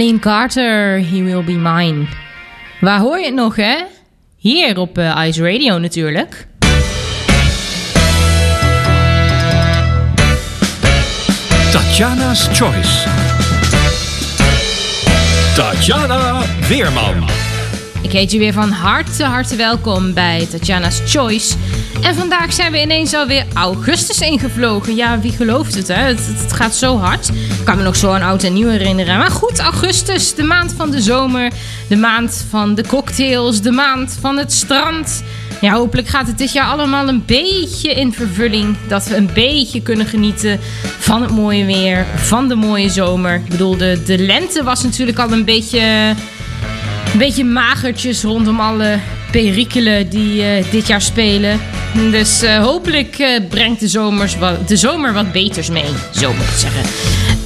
Carleen 0.00 0.20
Carter, 0.20 0.98
He 0.98 1.22
Will 1.22 1.44
Be 1.44 1.52
Mine. 1.52 2.06
Waar 2.80 3.00
hoor 3.00 3.18
je 3.18 3.24
het 3.24 3.34
nog, 3.34 3.56
hè? 3.56 3.76
Hier 4.36 4.78
op 4.78 4.98
eh, 4.98 5.24
Ice 5.26 5.42
Radio 5.42 5.78
natuurlijk. 5.78 6.46
Tatjana's 11.72 12.48
Choice. 12.52 13.08
Tatjana 15.54 16.42
Weerman. 16.68 17.28
Ik 18.02 18.12
heet 18.12 18.30
je 18.30 18.38
weer 18.38 18.52
van 18.52 18.70
harte, 18.70 19.24
harte 19.24 19.56
welkom 19.56 20.14
bij 20.14 20.46
Tatjana's 20.50 21.02
Choice. 21.06 21.56
En 22.02 22.14
vandaag 22.14 22.52
zijn 22.52 22.72
we 22.72 22.80
ineens 22.80 23.14
alweer 23.14 23.44
augustus 23.54 24.20
ingevlogen. 24.20 24.96
Ja, 24.96 25.20
wie 25.20 25.32
gelooft 25.32 25.74
het, 25.74 25.88
hè? 25.88 25.94
Het, 25.94 26.52
gaat 26.52 26.74
zo 26.74 26.98
hard. 26.98 27.28
Ik 27.28 27.64
kan 27.64 27.76
me 27.76 27.82
nog 27.82 27.96
zo 27.96 28.10
aan 28.10 28.22
oud 28.22 28.42
en 28.42 28.52
nieuw 28.52 28.68
herinneren. 28.68 29.18
Maar 29.18 29.30
goed, 29.30 29.58
augustus, 29.58 30.34
de 30.34 30.42
maand 30.42 30.74
van 30.76 30.90
de 30.90 31.00
zomer. 31.00 31.52
De 31.88 31.96
maand 31.96 32.46
van 32.48 32.74
de 32.74 32.86
cocktails. 32.86 33.60
De 33.60 33.70
maand 33.70 34.18
van 34.20 34.36
het 34.36 34.52
strand. 34.52 35.22
Ja, 35.60 35.72
hopelijk 35.72 36.08
gaat 36.08 36.26
het 36.26 36.38
dit 36.38 36.52
jaar 36.52 36.66
allemaal 36.66 37.08
een 37.08 37.22
beetje 37.26 37.94
in 37.94 38.12
vervulling. 38.12 38.76
Dat 38.88 39.06
we 39.06 39.16
een 39.16 39.30
beetje 39.34 39.82
kunnen 39.82 40.06
genieten 40.06 40.60
van 40.98 41.22
het 41.22 41.30
mooie 41.30 41.64
weer. 41.64 42.06
Van 42.14 42.48
de 42.48 42.54
mooie 42.54 42.88
zomer. 42.88 43.34
Ik 43.34 43.48
bedoel, 43.48 43.76
de, 43.76 44.02
de 44.06 44.18
lente 44.18 44.62
was 44.62 44.82
natuurlijk 44.82 45.18
al 45.18 45.32
een 45.32 45.44
beetje 45.44 46.14
een 47.12 47.18
beetje 47.18 47.44
magertjes 47.44 48.22
rondom 48.22 48.60
alle 48.60 48.98
perikelen 49.30 50.08
die 50.08 50.42
eh, 50.42 50.64
dit 50.70 50.86
jaar 50.86 51.02
spelen. 51.02 51.60
Dus 52.10 52.42
eh, 52.42 52.62
hopelijk 52.62 53.18
eh, 53.18 53.40
brengt 53.48 53.80
de, 53.80 53.88
zomers 53.88 54.38
wat, 54.38 54.68
de 54.68 54.76
zomer 54.76 55.12
wat 55.12 55.32
beters 55.32 55.68
mee, 55.68 55.92
zo 56.14 56.32
moet 56.32 56.44
ik 56.44 56.56
zeggen. 56.56 56.82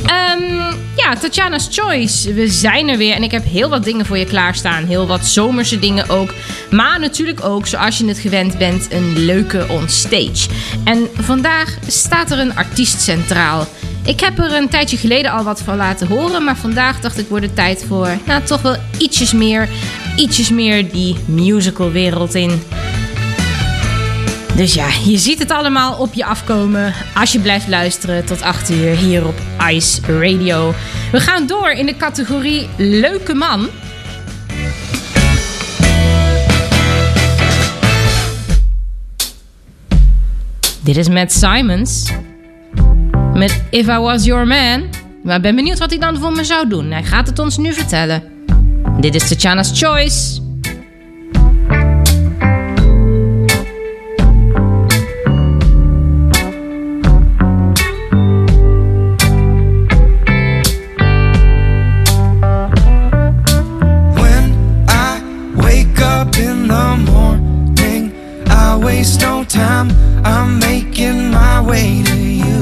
Ehm, 0.06 0.74
ja, 0.96 1.16
Tatjana's 1.20 1.68
Choice. 1.70 2.34
We 2.34 2.48
zijn 2.48 2.88
er 2.88 2.96
weer 2.96 3.14
en 3.14 3.22
ik 3.22 3.30
heb 3.30 3.44
heel 3.44 3.68
wat 3.68 3.84
dingen 3.84 4.06
voor 4.06 4.18
je 4.18 4.24
klaarstaan. 4.24 4.86
Heel 4.86 5.06
wat 5.06 5.26
zomerse 5.26 5.78
dingen 5.78 6.08
ook. 6.08 6.34
Maar 6.70 7.00
natuurlijk 7.00 7.44
ook, 7.44 7.66
zoals 7.66 7.98
je 7.98 8.06
het 8.06 8.18
gewend 8.18 8.58
bent, 8.58 8.92
een 8.92 9.18
leuke 9.18 9.66
onstage. 9.68 10.48
En 10.84 11.08
vandaag 11.14 11.78
staat 11.86 12.30
er 12.30 12.38
een 12.38 12.56
artiest 12.56 13.00
centraal. 13.00 13.66
Ik 14.04 14.20
heb 14.20 14.38
er 14.38 14.54
een 14.54 14.68
tijdje 14.68 14.96
geleden 14.96 15.30
al 15.30 15.44
wat 15.44 15.62
van 15.62 15.76
laten 15.76 16.06
horen, 16.06 16.44
maar 16.44 16.56
vandaag 16.56 17.00
dacht 17.00 17.18
ik 17.18 17.28
wordt 17.28 17.44
het 17.44 17.54
tijd 17.54 17.84
voor, 17.88 18.08
nou 18.26 18.42
toch 18.42 18.62
wel 18.62 18.76
ietsjes 18.98 19.32
meer, 19.32 19.68
ietsjes 20.16 20.50
meer 20.50 20.90
die 20.92 21.16
musical 21.26 21.90
wereld 21.90 22.34
in. 22.34 22.62
Dus 24.56 24.74
ja, 24.74 24.86
je 25.04 25.18
ziet 25.18 25.38
het 25.38 25.50
allemaal 25.50 25.94
op 25.94 26.14
je 26.14 26.24
afkomen 26.24 26.94
als 27.14 27.32
je 27.32 27.38
blijft 27.38 27.68
luisteren 27.68 28.24
tot 28.24 28.42
8 28.42 28.70
uur 28.70 28.96
hier 28.96 29.26
op 29.26 29.34
Ice 29.70 30.00
Radio. 30.06 30.74
We 31.12 31.20
gaan 31.20 31.46
door 31.46 31.70
in 31.70 31.86
de 31.86 31.96
categorie 31.96 32.68
Leuke 32.76 33.34
Man. 33.34 33.68
Dit 40.80 40.96
is 40.96 41.08
Matt 41.08 41.32
Simons 41.32 42.10
met 43.34 43.62
If 43.70 43.86
I 43.86 43.98
Was 43.98 44.24
Your 44.24 44.46
Man. 44.46 44.84
Maar 45.22 45.36
ik 45.36 45.42
ben 45.42 45.54
benieuwd 45.54 45.78
wat 45.78 45.90
hij 45.90 45.98
dan 45.98 46.18
voor 46.18 46.32
me 46.32 46.44
zou 46.44 46.68
doen. 46.68 46.90
Hij 46.90 47.04
gaat 47.04 47.26
het 47.26 47.38
ons 47.38 47.56
nu 47.56 47.72
vertellen. 47.72 48.33
Dit 49.00 49.14
is 49.14 49.28
Tatjana's 49.28 49.78
Choice. 49.78 50.42
waste 69.04 69.20
no 69.20 69.44
time. 69.44 69.90
I'm 70.24 70.58
making 70.58 71.30
my 71.30 71.60
way 71.60 72.02
to 72.04 72.16
you. 72.16 72.53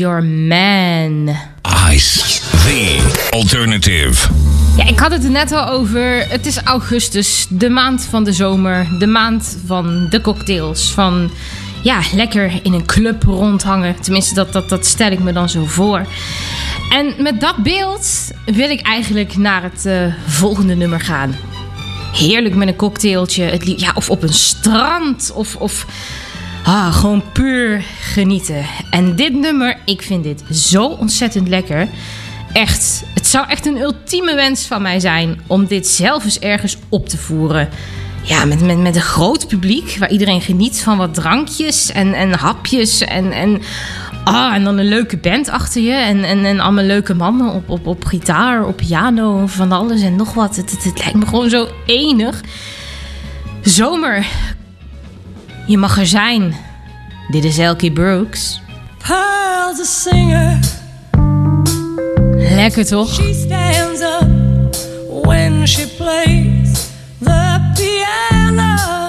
your 0.00 0.22
man. 0.24 1.28
Ice, 1.92 2.40
the 2.50 3.28
alternative. 3.30 4.28
Ja, 4.76 4.86
ik 4.86 4.98
had 4.98 5.12
het 5.12 5.24
er 5.24 5.30
net 5.30 5.52
al 5.52 5.68
over. 5.68 6.28
Het 6.28 6.46
is 6.46 6.62
augustus, 6.62 7.46
de 7.48 7.68
maand 7.68 8.04
van 8.04 8.24
de 8.24 8.32
zomer. 8.32 8.86
De 8.98 9.06
maand 9.06 9.58
van 9.66 10.06
de 10.10 10.20
cocktails. 10.20 10.92
Van 10.92 11.30
ja, 11.82 12.00
lekker 12.14 12.60
in 12.62 12.72
een 12.72 12.86
club 12.86 13.22
rondhangen. 13.22 14.00
Tenminste, 14.00 14.34
dat, 14.34 14.52
dat, 14.52 14.68
dat 14.68 14.86
stel 14.86 15.10
ik 15.10 15.18
me 15.18 15.32
dan 15.32 15.48
zo 15.48 15.64
voor. 15.64 16.06
En 16.90 17.14
met 17.18 17.40
dat 17.40 17.56
beeld 17.56 18.30
wil 18.44 18.70
ik 18.70 18.80
eigenlijk 18.80 19.36
naar 19.36 19.62
het 19.62 19.86
eh, 19.86 20.14
volgende 20.26 20.74
nummer 20.74 21.00
gaan. 21.00 21.36
Heerlijk 22.12 22.54
met 22.54 22.68
een 22.68 22.76
cocktailtje. 22.76 23.42
Het 23.42 23.80
ja, 23.80 23.92
of 23.94 24.10
op 24.10 24.22
een 24.22 24.34
strand. 24.34 25.32
Of, 25.34 25.56
of 25.56 25.86
ah, 26.64 26.94
gewoon 26.94 27.22
puur 27.32 27.84
genieten. 28.10 28.64
En 28.90 29.16
dit 29.16 29.34
nummer, 29.34 29.76
ik 29.84 30.02
vind 30.02 30.24
dit 30.24 30.42
zo 30.52 30.84
ontzettend 30.86 31.48
lekker. 31.48 31.88
Echt, 32.52 33.02
het 33.14 33.26
zou 33.26 33.48
echt 33.48 33.66
een 33.66 33.80
ultieme 33.80 34.34
wens 34.34 34.66
van 34.66 34.82
mij 34.82 35.00
zijn 35.00 35.40
om 35.46 35.66
dit 35.66 35.86
zelf 35.86 36.24
eens 36.24 36.38
ergens 36.38 36.76
op 36.88 37.08
te 37.08 37.16
voeren. 37.16 37.68
Ja, 38.22 38.44
met, 38.44 38.60
met, 38.60 38.78
met 38.78 38.96
een 38.96 39.02
groot 39.02 39.48
publiek 39.48 39.96
waar 39.98 40.10
iedereen 40.10 40.40
geniet 40.40 40.80
van 40.80 40.96
wat 40.96 41.14
drankjes 41.14 41.92
en, 41.92 42.14
en 42.14 42.32
hapjes 42.32 43.00
en, 43.00 43.32
en, 43.32 43.62
ah, 44.24 44.54
en 44.54 44.64
dan 44.64 44.78
een 44.78 44.88
leuke 44.88 45.16
band 45.16 45.48
achter 45.48 45.82
je 45.82 45.92
en, 45.92 46.24
en, 46.24 46.44
en 46.44 46.60
allemaal 46.60 46.84
leuke 46.84 47.14
mannen 47.14 47.52
op, 47.52 47.68
op, 47.68 47.86
op 47.86 48.04
gitaar, 48.04 48.66
op 48.66 48.76
piano, 48.76 49.46
van 49.46 49.72
alles 49.72 50.02
en 50.02 50.16
nog 50.16 50.34
wat. 50.34 50.56
Het, 50.56 50.70
het, 50.70 50.84
het 50.84 50.98
lijkt 50.98 51.18
me 51.18 51.26
gewoon 51.26 51.50
zo 51.50 51.68
enig. 51.86 52.40
Zomer, 53.62 54.26
je 55.66 55.78
mag 55.78 55.98
er 55.98 56.06
zijn. 56.06 56.54
Dit 57.30 57.44
is 57.44 57.58
Elkie 57.58 57.92
Brooks. 57.92 58.60
Pearl's 58.98 59.80
a 59.80 59.84
singer. 59.84 60.58
Lekker 62.36 62.86
toch? 62.86 63.14
She 63.14 63.34
stands 63.34 64.00
up 64.00 64.28
when 65.26 65.66
she 65.66 65.86
plays 65.96 66.88
the 67.18 67.72
piano 67.76 68.99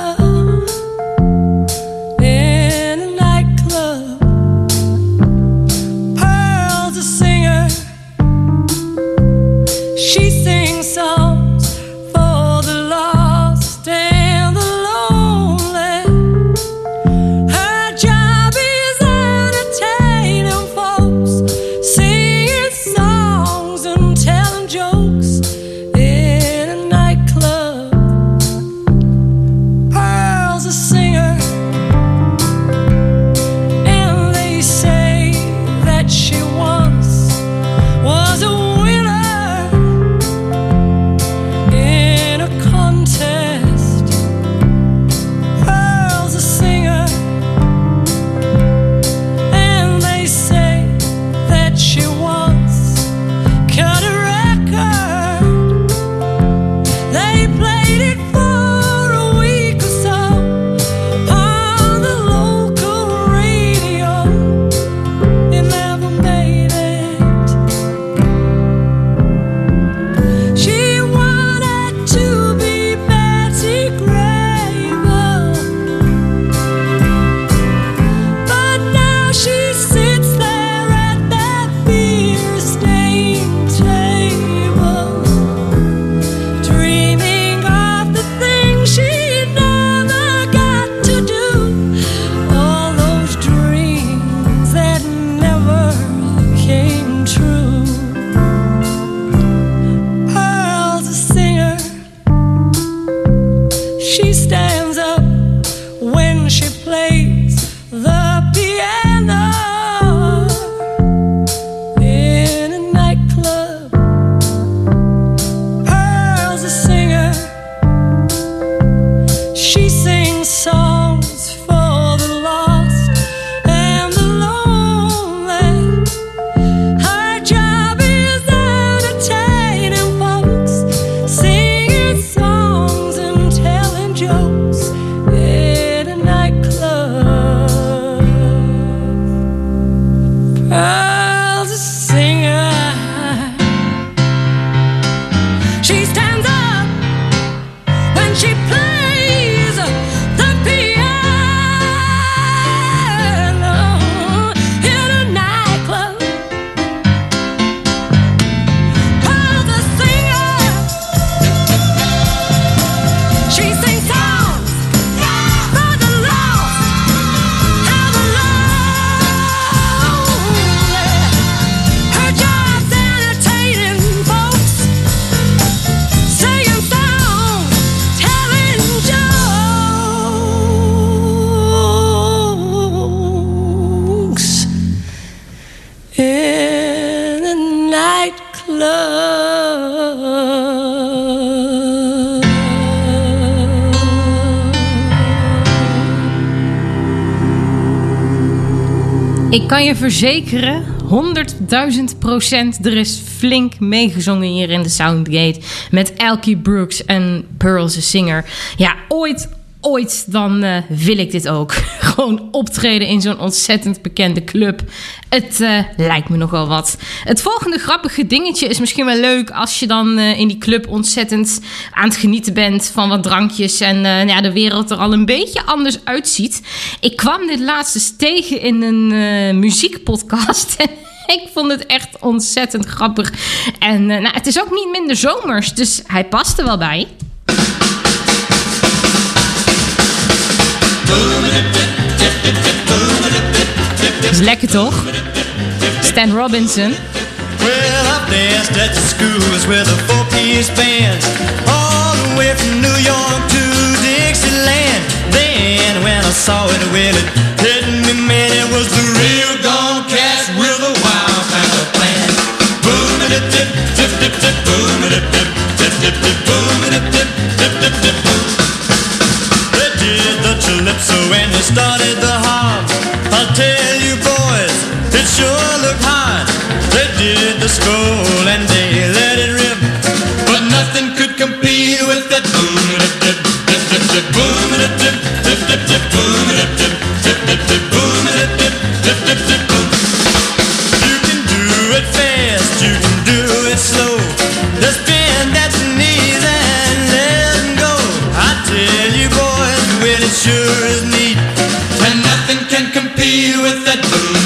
Ik 199.49 199.67
kan 199.67 199.83
je 199.83 199.95
verzekeren, 199.95 200.83
100.000 201.11 202.17
procent, 202.19 202.85
er 202.85 202.97
is 202.97 203.21
flink 203.37 203.79
meegezongen 203.79 204.47
hier 204.47 204.69
in 204.69 204.81
de 204.83 204.89
Soundgate. 204.89 205.59
Met 205.91 206.13
Elkie 206.13 206.57
Brooks 206.57 207.05
en 207.05 207.45
Pearl's 207.57 207.97
a 207.97 208.01
Singer. 208.01 208.45
Ja, 208.77 208.95
ooit, 209.07 209.49
ooit, 209.81 210.31
dan 210.31 210.63
eh, 210.63 210.77
wil 210.89 211.17
ik 211.17 211.31
dit 211.31 211.50
ook. 211.50 211.73
Gewoon 212.11 212.47
optreden 212.51 213.07
in 213.07 213.21
zo'n 213.21 213.39
ontzettend 213.39 214.01
bekende 214.01 214.43
club. 214.43 214.81
Het 215.31 215.61
eh, 215.61 215.79
lijkt 215.97 216.29
me 216.29 216.38
nogal 216.38 216.67
wat. 216.67 216.97
Het 217.23 217.41
volgende 217.41 217.77
grappige 217.77 218.27
dingetje 218.27 218.67
is 218.67 218.79
misschien 218.79 219.05
wel 219.05 219.19
leuk 219.19 219.50
als 219.50 219.79
je 219.79 219.88
dan 219.88 220.17
eh, 220.17 220.39
in 220.39 220.47
die 220.47 220.57
club 220.57 220.88
ontzettend 220.88 221.61
aan 221.91 222.07
het 222.07 222.17
genieten 222.17 222.53
bent 222.53 222.89
van 222.93 223.09
wat 223.09 223.23
drankjes 223.23 223.79
en 223.79 224.05
eh, 224.05 224.27
ja, 224.27 224.41
de 224.41 224.51
wereld 224.51 224.91
er 224.91 224.97
al 224.97 225.13
een 225.13 225.25
beetje 225.25 225.65
anders 225.65 226.05
uitziet. 226.05 226.61
Ik 227.00 227.17
kwam 227.17 227.47
dit 227.47 227.59
laatst 227.59 227.95
eens 227.95 228.15
tegen 228.17 228.61
in 228.61 228.81
een 228.81 229.59
muziekpodcast. 229.59 230.75
Ik 231.25 231.50
vond 231.53 231.71
het 231.71 231.85
echt 231.85 232.19
ontzettend 232.19 232.85
grappig. 232.85 233.33
En 233.79 234.05
nou, 234.05 234.27
het 234.27 234.47
is 234.47 234.61
ook 234.61 234.71
niet 234.71 234.89
minder 234.91 235.15
zomers, 235.15 235.73
dus 235.73 236.01
hij 236.07 236.25
past 236.25 236.59
er 236.59 236.65
wel 236.65 236.77
bij. 236.77 237.07
Is 244.32 244.39
lekker 244.39 244.68
toch? 244.68 245.03
Stan 246.01 246.34
Robinson. 246.34 246.96
Well, 247.60 248.06
I've 248.13 248.30
danced 248.30 248.77
at 248.77 248.94
the 248.96 249.01
schools 249.01 249.68
with 249.68 249.88
four-piece 250.08 250.70
all 251.68 252.15
the 252.15 252.36
way 252.38 252.53
from 252.56 252.82
New 252.82 252.98
York 253.12 253.41
to 253.53 253.62
Dixieland. 254.01 255.03
Then 255.32 256.01
when 256.03 256.25
I 256.25 256.32
saw 256.32 256.65
it, 256.65 256.84
well, 256.91 257.15
it 257.22 257.27
hit 257.62 257.86
me, 258.06 258.13
man, 258.27 258.51
it 258.51 258.68
was 258.74 258.88
the 258.98 259.03
real 259.20 259.53
gone 259.62 260.03
with 260.60 260.89
a 260.91 260.94
wild 261.03 261.44
kind 261.53 261.74
of 261.82 261.88
plan. 261.96 262.30
Boom, 262.84 263.20
dip, 263.30 263.46
dip, 263.51 263.70
dip, 264.20 264.34
dip, 264.41 264.62
up, 270.91 271.00
so 271.00 271.15
when 271.31 271.48
you 271.51 271.63
started 271.63 272.17
the 272.19 272.36
harm, 272.45 272.83
I'll 273.36 273.53
tell 273.55 273.95
you 274.05 274.15
boys, 274.19 274.77
it 275.15 275.27
sure 275.38 275.71
looked 275.83 276.03
hard. 276.03 276.48
They 276.93 277.07
did 277.21 277.62
the 277.63 277.69
school 277.69 278.43
and 278.53 278.63
they 278.67 278.80
with 303.31 303.85
the 303.85 304.40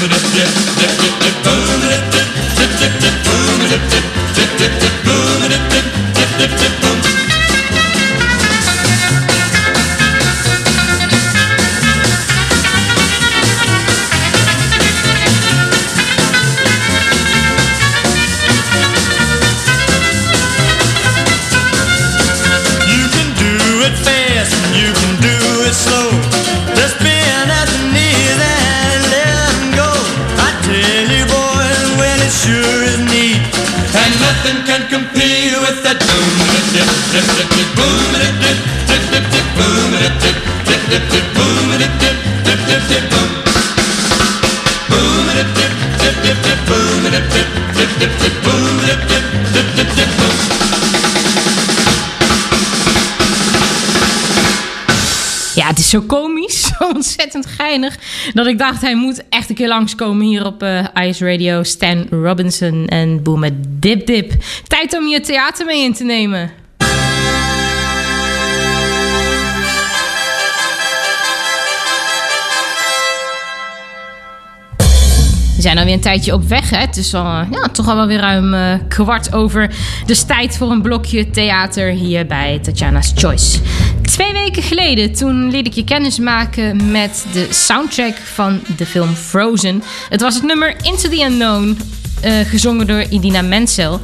dat 58.34 58.46
ik 58.46 58.58
dacht 58.58 58.80
hij 58.80 58.96
moet 58.96 59.28
echt 59.28 59.48
een 59.48 59.54
keer 59.54 59.68
langskomen 59.68 60.26
hier 60.26 60.46
op 60.46 60.62
eh, 60.62 60.84
Ice 60.94 61.30
Radio. 61.30 61.62
Stan 61.62 62.06
Robinson 62.10 62.86
en 62.86 63.22
Boom 63.22 63.44
Dip 63.68 64.06
Dip. 64.06 64.32
Tijd 64.66 64.96
om 64.96 65.06
je 65.06 65.20
theater 65.20 65.66
mee 65.66 65.84
in 65.84 65.92
te 65.92 66.04
nemen. 66.04 66.50
We 75.56 75.62
zijn 75.62 75.78
alweer 75.78 75.94
een 75.94 76.00
tijdje 76.00 76.32
op 76.32 76.48
weg. 76.48 76.70
Hè? 76.70 76.76
Het 76.76 76.96
is 76.96 77.14
al, 77.14 77.24
eh, 77.24 77.46
ja, 77.50 77.68
toch 77.72 77.88
al 77.88 77.96
wel 77.96 78.06
weer 78.06 78.18
ruim 78.18 78.54
eh, 78.54 78.74
kwart 78.88 79.34
over. 79.34 79.70
Dus 80.06 80.22
tijd 80.22 80.56
voor 80.56 80.70
een 80.70 80.82
blokje 80.82 81.30
theater 81.30 81.88
hier 81.88 82.26
bij 82.26 82.58
Tatjana's 82.62 83.12
Choice. 83.14 83.58
Twee 84.16 84.32
weken 84.32 84.62
geleden, 84.62 85.12
toen 85.12 85.50
liet 85.50 85.66
ik 85.66 85.72
je 85.72 85.84
kennis 85.84 86.18
maken 86.18 86.90
met 86.90 87.26
de 87.32 87.46
soundtrack 87.50 88.16
van 88.16 88.60
de 88.76 88.86
film 88.86 89.14
Frozen. 89.14 89.82
Het 90.08 90.20
was 90.20 90.34
het 90.34 90.42
nummer 90.42 90.76
Into 90.82 91.08
the 91.08 91.24
Unknown, 91.24 91.78
eh, 92.20 92.32
gezongen 92.40 92.86
door 92.86 93.02
Idina 93.10 93.42
Menzel. 93.42 94.00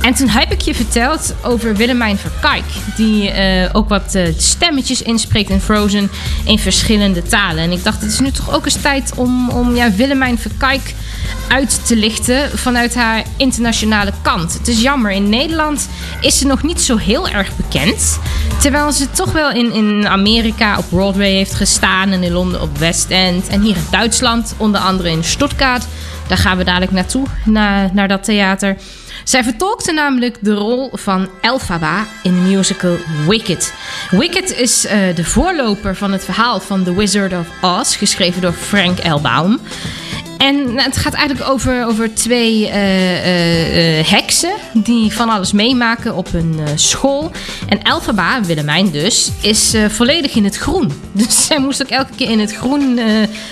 En 0.00 0.14
toen 0.14 0.28
heb 0.28 0.52
ik 0.52 0.60
je 0.60 0.74
verteld 0.74 1.34
over 1.42 1.76
Willemijn 1.76 2.18
Verkijk, 2.18 2.64
die 2.96 3.30
eh, 3.30 3.70
ook 3.72 3.88
wat 3.88 4.14
eh, 4.14 4.26
stemmetjes 4.36 5.02
inspreekt 5.02 5.50
in 5.50 5.60
Frozen 5.60 6.10
in 6.44 6.58
verschillende 6.58 7.22
talen. 7.22 7.62
En 7.62 7.72
ik 7.72 7.84
dacht, 7.84 8.00
het 8.00 8.12
is 8.12 8.20
nu 8.20 8.30
toch 8.30 8.54
ook 8.54 8.64
eens 8.64 8.80
tijd 8.80 9.12
om, 9.16 9.50
om 9.50 9.74
ja, 9.74 9.92
Willemijn 9.92 10.38
Verkijk 10.38 10.94
uit 11.48 11.86
te 11.86 11.96
lichten 11.96 12.58
vanuit 12.58 12.94
haar 12.94 13.22
internationale 13.36 14.12
kant. 14.22 14.52
Het 14.52 14.68
is 14.68 14.80
jammer, 14.80 15.10
in 15.10 15.28
Nederland 15.28 15.88
is 16.20 16.38
ze 16.38 16.46
nog 16.46 16.62
niet 16.62 16.80
zo 16.80 16.96
heel 16.96 17.28
erg 17.28 17.56
bekend. 17.56 18.18
Terwijl 18.60 18.92
ze 18.92 19.10
toch 19.10 19.32
wel 19.32 19.50
in, 19.50 19.72
in 19.72 20.08
Amerika 20.08 20.78
op 20.78 20.84
Broadway 20.88 21.30
heeft 21.30 21.54
gestaan 21.54 22.10
en 22.10 22.22
in 22.22 22.32
Londen 22.32 22.60
op 22.60 22.78
West 22.78 23.10
End. 23.10 23.48
En 23.48 23.60
hier 23.60 23.76
in 23.76 23.86
Duitsland, 23.90 24.54
onder 24.56 24.80
andere 24.80 25.10
in 25.10 25.24
Stuttgart. 25.24 25.84
Daar 26.28 26.38
gaan 26.38 26.56
we 26.56 26.64
dadelijk 26.64 26.92
naartoe, 26.92 27.26
naar, 27.44 27.90
naar 27.92 28.08
dat 28.08 28.24
theater. 28.24 28.76
Zij 29.24 29.42
vertolkte 29.44 29.92
namelijk 29.92 30.38
de 30.40 30.54
rol 30.54 30.90
van 30.92 31.28
Elphaba 31.40 32.06
in 32.22 32.34
de 32.34 32.40
musical 32.40 32.96
Wicked. 33.28 33.74
Wicked 34.10 34.56
is 34.56 34.86
eh, 34.86 34.98
de 35.14 35.24
voorloper 35.24 35.96
van 35.96 36.12
het 36.12 36.24
verhaal 36.24 36.60
van 36.60 36.84
The 36.84 36.94
Wizard 36.94 37.32
of 37.32 37.46
Oz, 37.62 37.98
geschreven 37.98 38.40
door 38.40 38.52
Frank 38.52 38.98
L. 39.06 39.20
Baum. 39.20 39.60
En 40.42 40.64
nou, 40.64 40.80
het 40.80 40.96
gaat 40.96 41.14
eigenlijk 41.14 41.50
over, 41.50 41.86
over 41.86 42.14
twee 42.14 42.68
eh, 42.68 42.72
eh, 42.72 43.98
eh, 43.98 44.06
heksen 44.06 44.52
die 44.72 45.12
van 45.12 45.28
alles 45.28 45.52
meemaken 45.52 46.14
op 46.14 46.28
eh, 46.34 46.42
school. 46.74 47.30
En 47.68 47.82
Elphaba, 47.82 48.42
Willemijn 48.44 48.90
dus, 48.90 49.30
is 49.40 49.74
volledig 49.88 50.34
in 50.34 50.44
het 50.44 50.56
groen. 50.56 50.92
Dus 51.12 51.46
zij 51.46 51.60
moest 51.60 51.82
ook 51.82 51.88
elke 51.88 52.12
keer 52.16 52.30
in 52.30 52.40
het 52.40 52.54
groen 52.54 53.00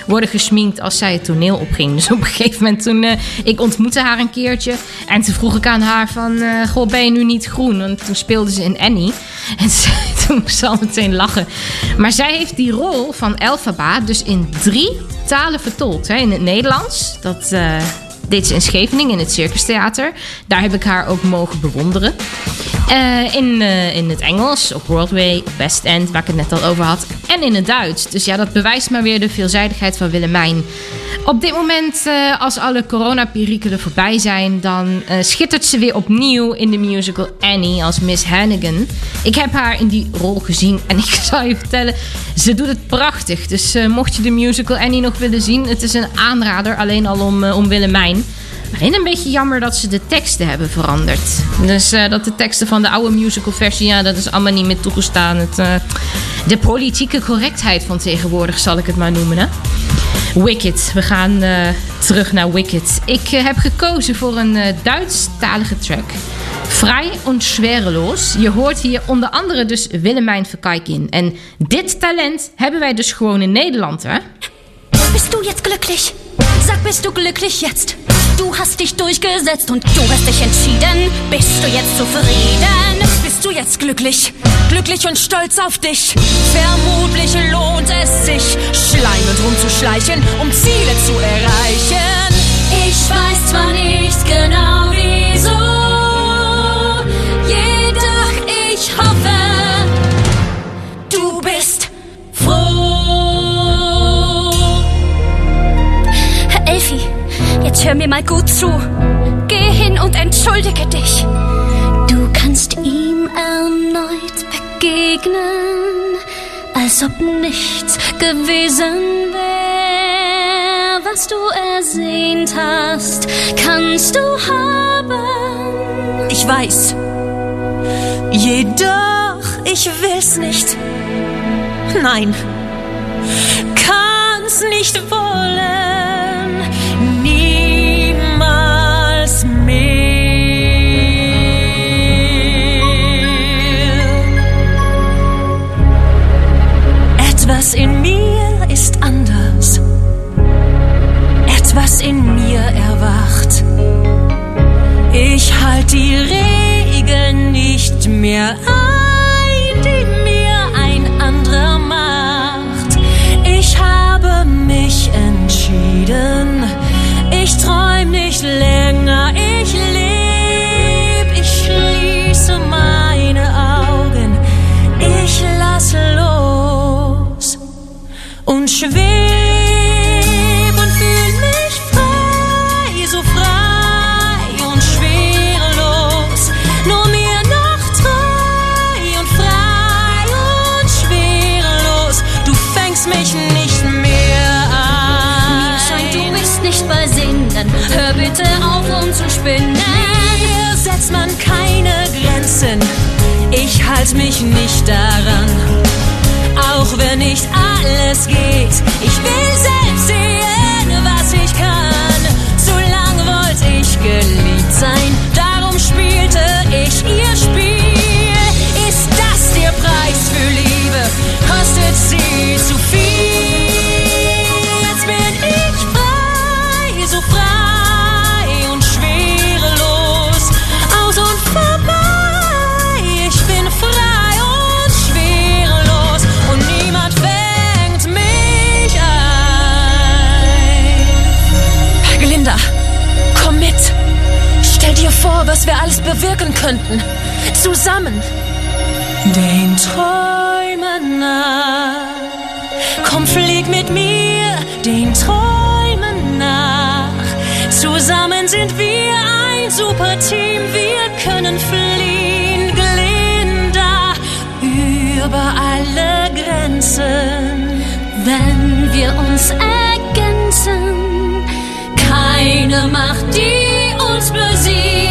worden 0.07 0.29
gesminkt 0.29 0.81
als 0.81 0.98
zij 0.98 1.12
het 1.12 1.24
toneel 1.24 1.57
opging. 1.57 1.94
Dus 1.94 2.11
op 2.11 2.20
een 2.20 2.26
gegeven 2.26 2.64
moment 2.64 2.83
toen 2.83 3.05
ik 3.44 3.61
ontmoette 3.61 4.00
haar 4.00 4.18
een 4.18 4.31
keertje. 4.31 4.74
En 5.09 5.22
toen 5.22 5.35
vroeg 5.35 5.57
ik 5.57 5.66
aan 5.66 5.81
haar 5.81 6.09
van, 6.09 6.42
goh, 6.68 6.88
ben 6.88 7.05
je 7.05 7.11
nu 7.11 7.24
niet 7.24 7.44
groen? 7.46 7.79
Want 7.79 8.05
toen 8.05 8.14
speelde 8.14 8.50
ze 8.50 8.64
in 8.64 8.79
Annie. 8.79 9.12
En 9.62 9.70
ze, 9.70 9.90
toen 10.26 10.40
moest 10.42 10.59
ze 10.59 10.66
al 10.66 10.76
meteen 10.81 11.14
lachen. 11.14 11.46
Maar 11.96 12.12
zij 12.12 12.37
heeft 12.37 12.57
die 12.57 12.70
rol 12.70 13.12
van 13.12 13.37
Elphaba 13.37 14.00
dus 14.00 14.22
in 14.22 14.48
drie 14.62 14.96
talen 15.31 15.61
vertolkt. 15.61 16.09
Hè? 16.09 16.16
In 16.16 16.31
het 16.31 16.40
Nederlands, 16.40 17.21
dat 17.21 17.53
eh, 17.53 17.77
deed 18.31 18.47
ze 18.47 18.55
in 18.55 18.62
Scheveningen 18.62 19.12
in 19.12 19.19
het 19.19 19.33
Circus 19.33 19.64
Theater. 19.64 20.12
Daar 20.47 20.61
heb 20.61 20.75
ik 20.75 20.85
haar 20.85 21.07
ook 21.07 21.23
mogen 21.23 21.61
bewonderen. 21.61 22.14
Eh, 22.90 23.35
in, 23.35 23.62
eh, 23.62 23.97
in 23.97 24.11
het 24.11 24.21
Engels, 24.21 24.73
op 24.73 24.85
Broadway, 24.85 25.43
West 25.57 25.85
End, 25.85 26.11
waar 26.11 26.21
ik 26.21 26.27
het 26.27 26.37
net 26.37 26.53
al 26.53 26.62
over 26.62 26.85
had. 26.85 27.07
En 27.27 27.43
in 27.43 27.55
het 27.55 27.66
Duits. 27.66 28.07
Dus 28.07 28.25
ja, 28.25 28.37
dat 28.37 28.53
bewijst 28.53 28.90
maar 28.90 29.03
weer 29.03 29.21
de 29.21 29.29
veelzijdigheid 29.29 29.97
van 29.97 30.11
Willemijn. 30.11 30.64
Op 31.25 31.40
dit 31.40 31.53
moment, 31.53 32.03
eh, 32.07 32.40
als 32.40 32.59
alle 32.59 32.87
coronaperikelen 32.87 33.81
voorbij 33.81 34.19
zijn... 34.19 34.61
dan 34.61 35.03
schittert 35.21 35.64
ze 35.64 35.79
weer 35.79 35.95
opnieuw 35.95 36.53
in 36.53 36.71
de 36.71 36.79
musical 36.79 37.29
Annie 37.40 37.85
als 37.85 38.01
Miss 38.01 38.25
Hannigan. 38.25 38.87
Ik 39.23 39.35
heb 39.35 39.53
haar 39.53 39.81
in 39.81 39.88
die 39.88 40.11
rol 40.12 40.38
gezien 40.38 40.81
en 40.87 40.99
ik 41.05 41.05
zal 41.05 41.43
je 41.43 41.57
vertellen... 41.57 41.95
ze 42.37 42.55
doet 42.55 42.66
het 42.66 42.87
prachtig. 42.87 43.47
Dus 43.47 43.77
mocht 43.88 44.16
je 44.16 44.23
de 44.23 44.31
musical 44.31 44.77
Annie 44.77 45.01
nog 45.01 45.19
willen 45.19 45.43
zien... 45.43 45.66
het 45.66 45.83
is 45.83 45.95
een 45.95 46.09
aanrader, 46.14 46.77
alleen 46.77 47.07
al 47.07 47.21
om, 47.21 47.45
om 47.45 47.69
Willemijn... 47.69 48.19
Alleen 48.74 48.94
een 48.94 49.04
beetje 49.04 49.30
jammer 49.30 49.61
dat 49.61 49.76
ze 49.76 49.88
de 49.88 50.00
teksten 50.06 50.48
hebben 50.48 50.70
veranderd. 50.70 51.20
Dus 51.66 51.92
eh, 51.92 52.09
dat 52.09 52.24
de 52.24 52.35
teksten 52.35 52.66
van 52.66 52.83
de 52.83 52.90
oude 52.90 53.16
musicalversie, 53.16 53.87
ja, 53.87 54.02
dat 54.02 54.16
is 54.16 54.30
allemaal 54.30 54.52
niet 54.52 54.64
meer 54.64 54.80
toegestaan. 54.80 55.37
Het, 55.37 55.59
eh, 55.59 55.74
de 56.46 56.59
politieke 56.59 57.20
correctheid 57.20 57.83
van 57.83 57.98
tegenwoordig 57.98 58.59
zal 58.59 58.78
ik 58.78 58.87
het 58.87 58.96
maar 58.96 59.12
noemen, 59.12 59.38
hè? 59.38 59.46
Wicked. 60.35 60.90
We 60.94 61.02
gaan 61.02 61.42
eh, 61.42 61.68
terug 61.98 62.33
naar 62.33 62.52
Wicked. 62.52 63.00
Ik 63.04 63.28
heb 63.28 63.56
gekozen 63.56 64.14
voor 64.14 64.37
een 64.37 64.74
Duits-talige 64.83 65.78
track. 65.78 66.11
Vrij 66.66 67.11
schwereloos. 67.38 68.35
Je 68.38 68.50
hoort 68.50 68.80
hier 68.80 69.02
onder 69.06 69.28
andere 69.28 69.64
dus 69.64 69.87
Willemijn 69.87 70.46
Verkijk 70.46 70.88
in. 70.88 71.06
En 71.11 71.37
dit 71.59 72.00
talent 72.00 72.50
hebben 72.56 72.80
wij 72.80 72.94
dus 72.94 73.12
gewoon 73.12 73.42
in 73.42 73.52
Nederland, 73.52 74.02
hè? 74.02 74.18
Bist 75.12 75.33
du 75.33 75.44
jetzt 75.44 75.66
glücklich? 75.66 76.12
Sag, 76.66 76.83
bist 76.83 77.04
du 77.04 77.12
glücklich 77.12 77.61
jetzt? 77.61 77.96
Du 78.40 78.57
hast 78.57 78.81
dich 78.81 78.96
durchgesetzt 78.96 79.70
und 79.70 79.85
du 79.85 80.00
hast 80.11 80.26
dich 80.26 80.40
entschieden. 80.40 81.12
Bist 81.31 81.62
du 81.62 81.68
jetzt 81.68 81.98
zufrieden? 81.98 83.07
Bist 83.22 83.44
du 83.44 83.50
jetzt 83.50 83.79
glücklich? 83.79 84.33
Glücklich 84.70 85.07
und 85.07 85.18
stolz 85.18 85.59
auf 85.59 85.76
dich? 85.76 86.14
Vermutlich 86.55 87.35
lohnt 87.53 87.90
es 88.03 88.24
sich, 88.24 88.57
schleimend 88.72 89.44
rumzuschleichen, 89.44 90.22
um 90.40 90.50
Ziele 90.53 90.94
zu 91.05 91.12
erreichen. 91.12 92.35
Ich 92.88 93.11
weiß 93.11 93.50
zwar 93.50 93.72
nicht 93.72 94.24
genau 94.24 94.90
wieso, 94.90 95.50
jedoch 97.46 98.33
ich 98.72 98.96
hoffe, 98.96 99.39
hör 107.85 107.95
mir 107.95 108.09
mal 108.09 108.23
gut 108.23 108.49
zu. 108.49 108.71
Geh 109.49 109.57
hin 109.57 109.99
und 109.99 110.14
entschuldige 110.14 110.87
dich. 110.87 111.25
Du 112.09 112.29
kannst 112.33 112.77
ihm 112.79 113.29
erneut 113.35 114.38
begegnen, 114.51 116.16
als 116.75 117.03
ob 117.03 117.21
nichts 117.40 117.99
gewesen 118.19 119.33
wäre, 119.33 121.01
was 121.05 121.27
du 121.27 121.37
ersehnt 121.75 122.55
hast, 122.57 123.29
kannst 123.64 124.16
du 124.16 124.21
haben. 124.21 125.21
Ich 126.31 126.47
weiß. 126.47 126.95
Jedoch 128.33 129.11
ich 129.64 129.88
will's 130.01 130.37
nicht. 130.37 130.77
Nein, 132.03 132.35
kann's 133.75 134.62
nicht 134.71 135.11
wollen. 135.11 135.89
Halt 155.62 155.92
die 155.92 156.14
Regeln 156.14 157.53
nicht 157.53 158.09
mehr 158.09 158.51
ein, 158.51 158.80
spinnen. 199.40 199.76
Hier 200.37 200.76
setzt 200.76 201.11
man 201.12 201.29
keine 201.38 201.94
Grenzen. 202.12 202.79
Ich 203.50 203.83
halt 203.87 204.14
mich 204.14 204.40
nicht 204.40 204.87
daran. 204.87 205.48
Auch 206.72 206.98
wenn 206.98 207.18
nicht 207.18 207.46
alles 207.55 208.26
geht. 208.26 208.74
Ich 209.00 209.16
will 209.26 209.53
selbst 209.68 210.07
sehen, 210.07 210.90
was 211.11 211.33
ich 211.33 211.53
kann. 211.59 212.22
So 212.57 212.72
lang 212.72 213.16
wollte 213.35 213.66
ich 213.81 213.98
geliebt 213.98 214.72
sein. 214.72 215.11
Darum 215.35 215.79
spielte 215.79 216.44
ich 216.70 217.03
ihr 217.05 217.37
Spiel. 217.37 218.37
Ist 218.88 219.09
das 219.11 219.55
der 219.55 219.72
Preis 219.72 220.20
für 220.33 220.48
Liebe? 220.61 221.03
Kostet 221.48 221.96
sie 221.96 222.57
zu 222.68 222.80
vor, 245.20 245.42
was 245.46 245.66
wir 245.66 245.76
alles 245.80 246.00
bewirken 246.00 246.54
könnten. 246.54 247.02
Zusammen. 247.52 248.22
Den 249.24 249.76
Träumen 249.76 251.20
nach. 251.20 252.11
Komm, 253.09 253.26
flieg 253.26 253.68
mit 253.68 253.90
mir 253.90 254.46
den 254.85 255.12
Träumen 255.12 256.38
nach. 256.38 257.11
Zusammen 257.70 258.48
sind 258.48 258.76
wir 258.78 259.14
ein 259.52 259.70
super 259.70 260.18
Team. 260.28 260.61
Wir 260.72 261.04
können 261.22 261.59
fliehen, 261.59 262.72
Glinda, 262.80 264.14
über 264.62 265.54
alle 265.72 266.30
Grenzen. 266.40 267.83
Wenn 268.24 268.90
wir 268.92 269.14
uns 269.18 269.50
ergänzen, 269.50 270.90
Keine 272.09 272.88
Macht, 272.88 273.26
die 273.35 273.94
uns 274.02 274.30
besiegt. 274.30 275.10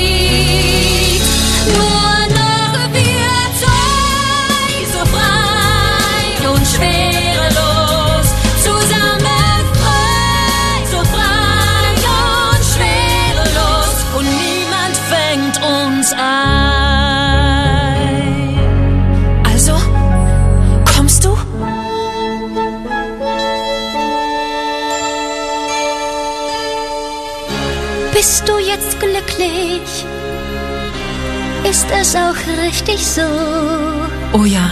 Glücklich? 29.39 30.05
Ist 31.69 31.87
es 31.99 32.15
auch 32.15 32.35
richtig 32.63 33.05
so? 33.05 33.21
Oh 34.33 34.45
ja. 34.45 34.71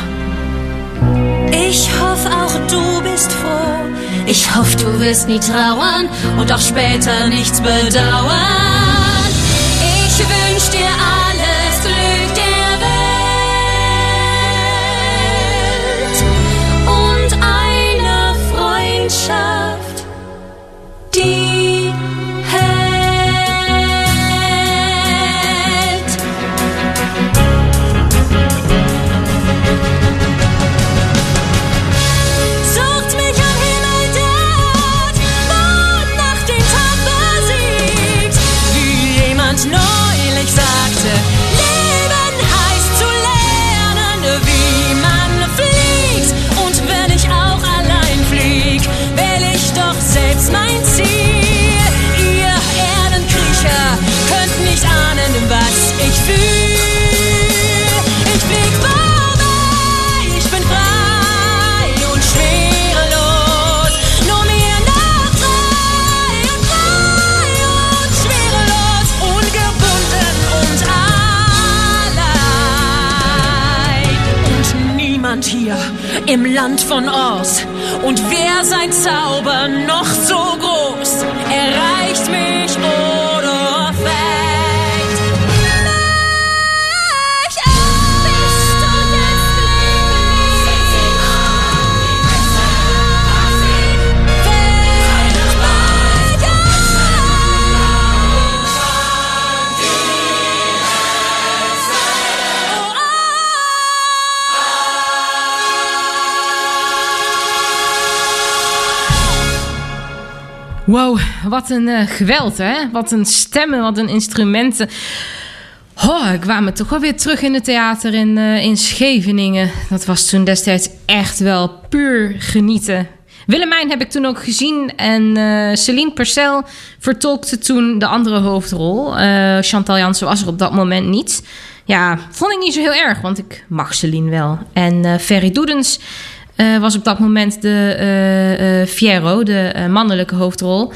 Ich 1.51 1.89
hoffe 2.01 2.29
auch 2.29 2.53
du 2.69 3.01
bist 3.01 3.31
froh. 3.31 3.85
Ich 4.25 4.53
hoffe 4.55 4.75
du 4.77 4.99
wirst 4.99 5.27
nie 5.27 5.39
trauern 5.39 6.09
und 6.37 6.51
auch 6.51 6.59
später 6.59 7.27
nichts 7.27 7.61
bedauern. 7.61 8.31
Ich 10.07 10.19
wünsch 10.19 10.69
dir 10.69 10.87
alles 10.87 11.16
im 76.27 76.45
Land 76.45 76.81
von 76.81 77.07
Oz. 77.07 77.65
Und 78.03 78.21
wer 78.29 78.63
sein 78.63 78.91
Zauber 78.91 79.67
noch 79.87 80.05
so 80.05 80.35
groß 80.35 80.76
Wow, 110.87 111.19
wat 111.47 111.69
een 111.69 111.87
eh, 111.87 112.07
geweld, 112.07 112.57
hè? 112.57 112.89
Wat 112.91 113.11
een 113.11 113.25
stemmen, 113.25 113.81
wat 113.81 113.97
een 113.97 114.09
instrumenten. 114.09 114.89
Oh, 116.05 116.33
ik 116.33 116.39
kwam 116.39 116.73
toch 116.73 116.89
wel 116.89 116.99
weer 116.99 117.17
terug 117.17 117.41
in 117.41 117.53
het 117.53 117.63
theater 117.63 118.13
in, 118.13 118.37
eh, 118.37 118.63
in 118.63 118.77
Scheveningen. 118.77 119.71
Dat 119.89 120.05
was 120.05 120.29
toen 120.29 120.43
destijds 120.43 120.89
echt 121.05 121.39
wel 121.39 121.69
puur 121.89 122.35
genieten. 122.37 123.07
Willemijn 123.45 123.89
heb 123.89 124.01
ik 124.01 124.09
toen 124.09 124.25
ook 124.25 124.43
gezien 124.43 124.91
en 124.95 125.37
eh 125.37 125.75
Celine 125.75 126.11
Percel 126.11 126.63
vertolkte 126.99 127.57
toen 127.57 127.99
de 127.99 128.07
andere 128.07 128.39
hoofdrol. 128.39 129.11
Chantal 129.61 129.97
Jansen 129.97 130.27
was 130.27 130.41
er 130.41 130.47
op 130.47 130.59
dat 130.59 130.73
moment 130.73 131.07
niet. 131.07 131.47
Ja, 131.85 132.19
vond 132.31 132.51
ik 132.51 132.59
niet 132.59 132.73
zo 132.73 132.79
heel 132.79 132.93
erg, 132.93 133.21
want 133.21 133.37
ik 133.37 133.65
mag 133.67 133.93
Celine 133.93 134.29
wel. 134.29 134.59
En 134.73 135.19
Ferry 135.19 135.51
Doedens 135.51 135.99
eh, 136.57 136.77
was 136.77 136.95
op 136.95 137.03
dat 137.03 137.19
moment 137.19 137.61
de 137.61 137.95
eh 137.99 138.81
eh 138.81 138.87
Fierro, 138.87 139.43
de 139.43 139.87
mannelijke 139.89 140.35
hoofdrol. 140.35 140.93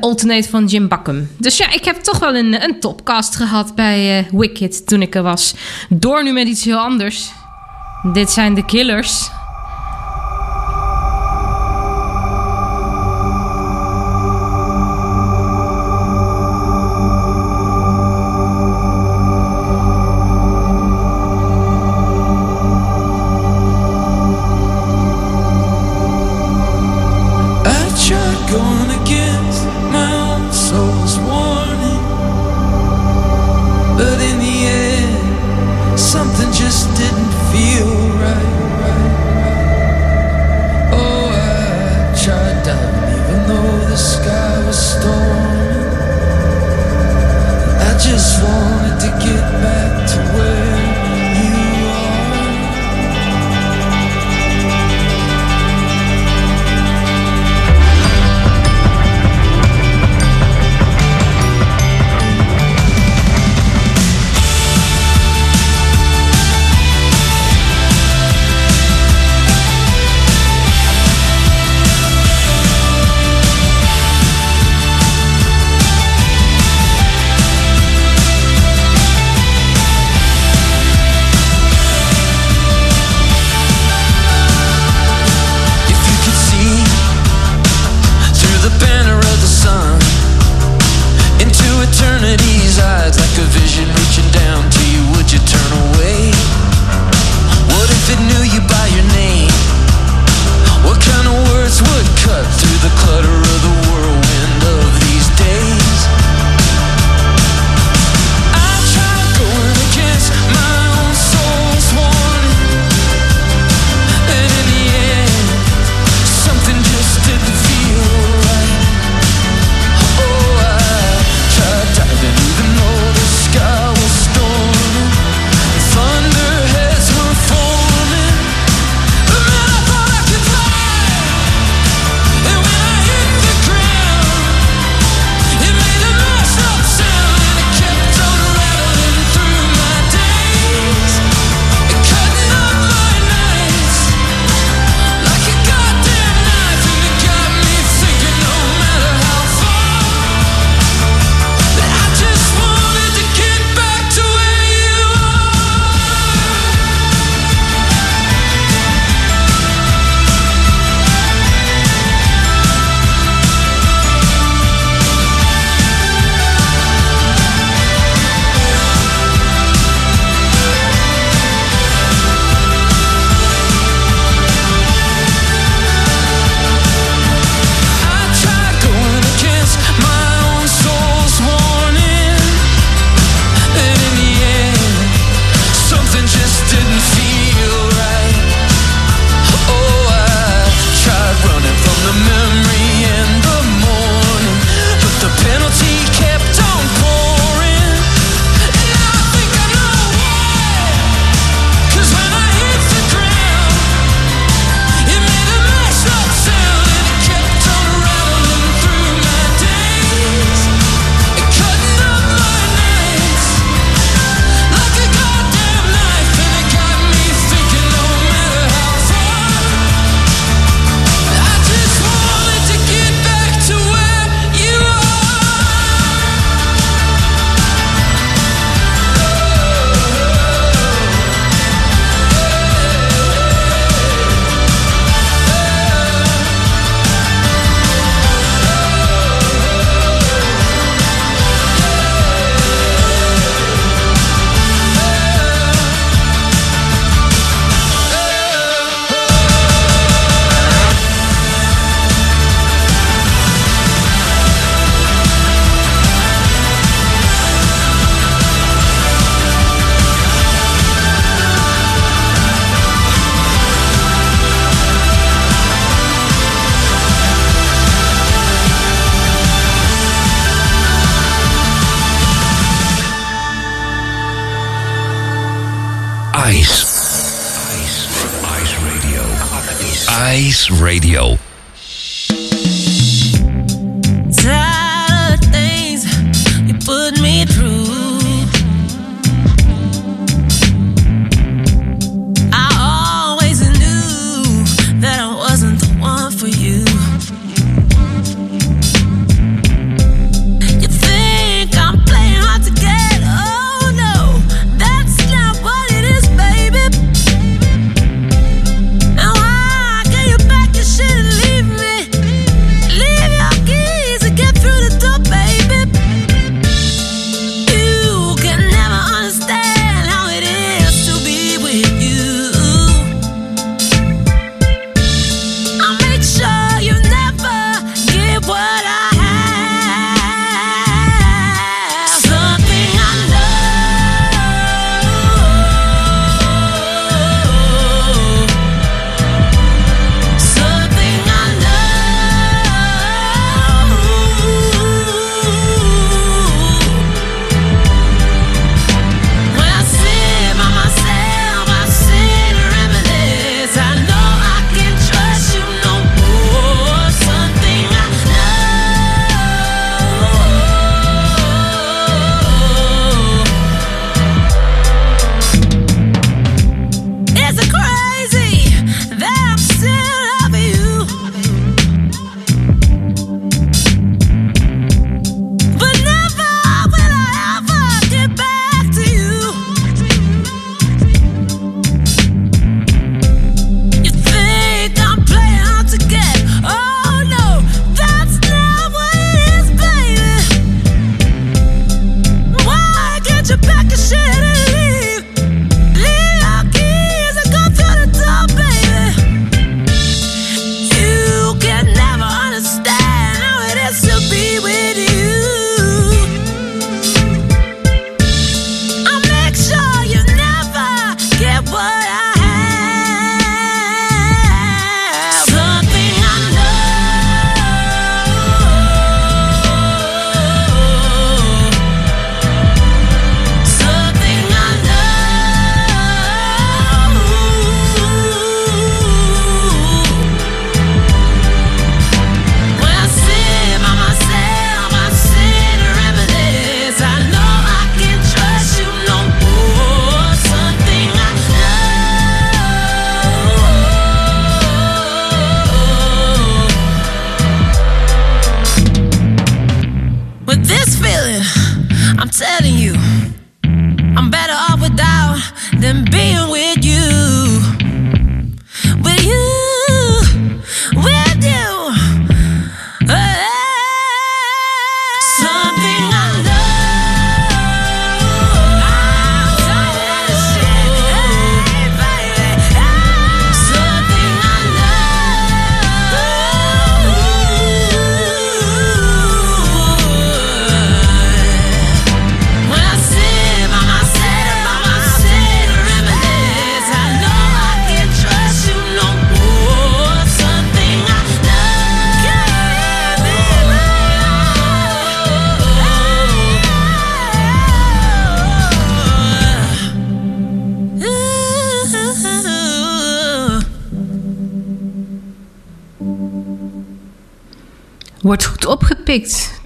alternate 0.00 0.48
van 0.48 0.66
Jim 0.66 0.88
Buckham. 0.88 1.28
Dus 1.38 1.56
ja, 1.56 1.72
ik 1.72 1.84
heb 1.84 1.96
toch 1.96 2.18
wel 2.18 2.36
een, 2.36 2.64
een 2.64 2.80
topcast 2.80 3.36
gehad 3.36 3.74
bij 3.74 4.26
Wicked 4.32 4.86
toen 4.86 5.02
ik 5.02 5.14
er 5.14 5.22
was. 5.22 5.54
Door 5.88 6.24
nu 6.24 6.32
met 6.32 6.48
iets 6.48 6.64
heel 6.64 6.78
anders. 6.78 7.30
Dit 8.12 8.30
zijn 8.30 8.54
de 8.54 8.64
Killers. 8.64 9.30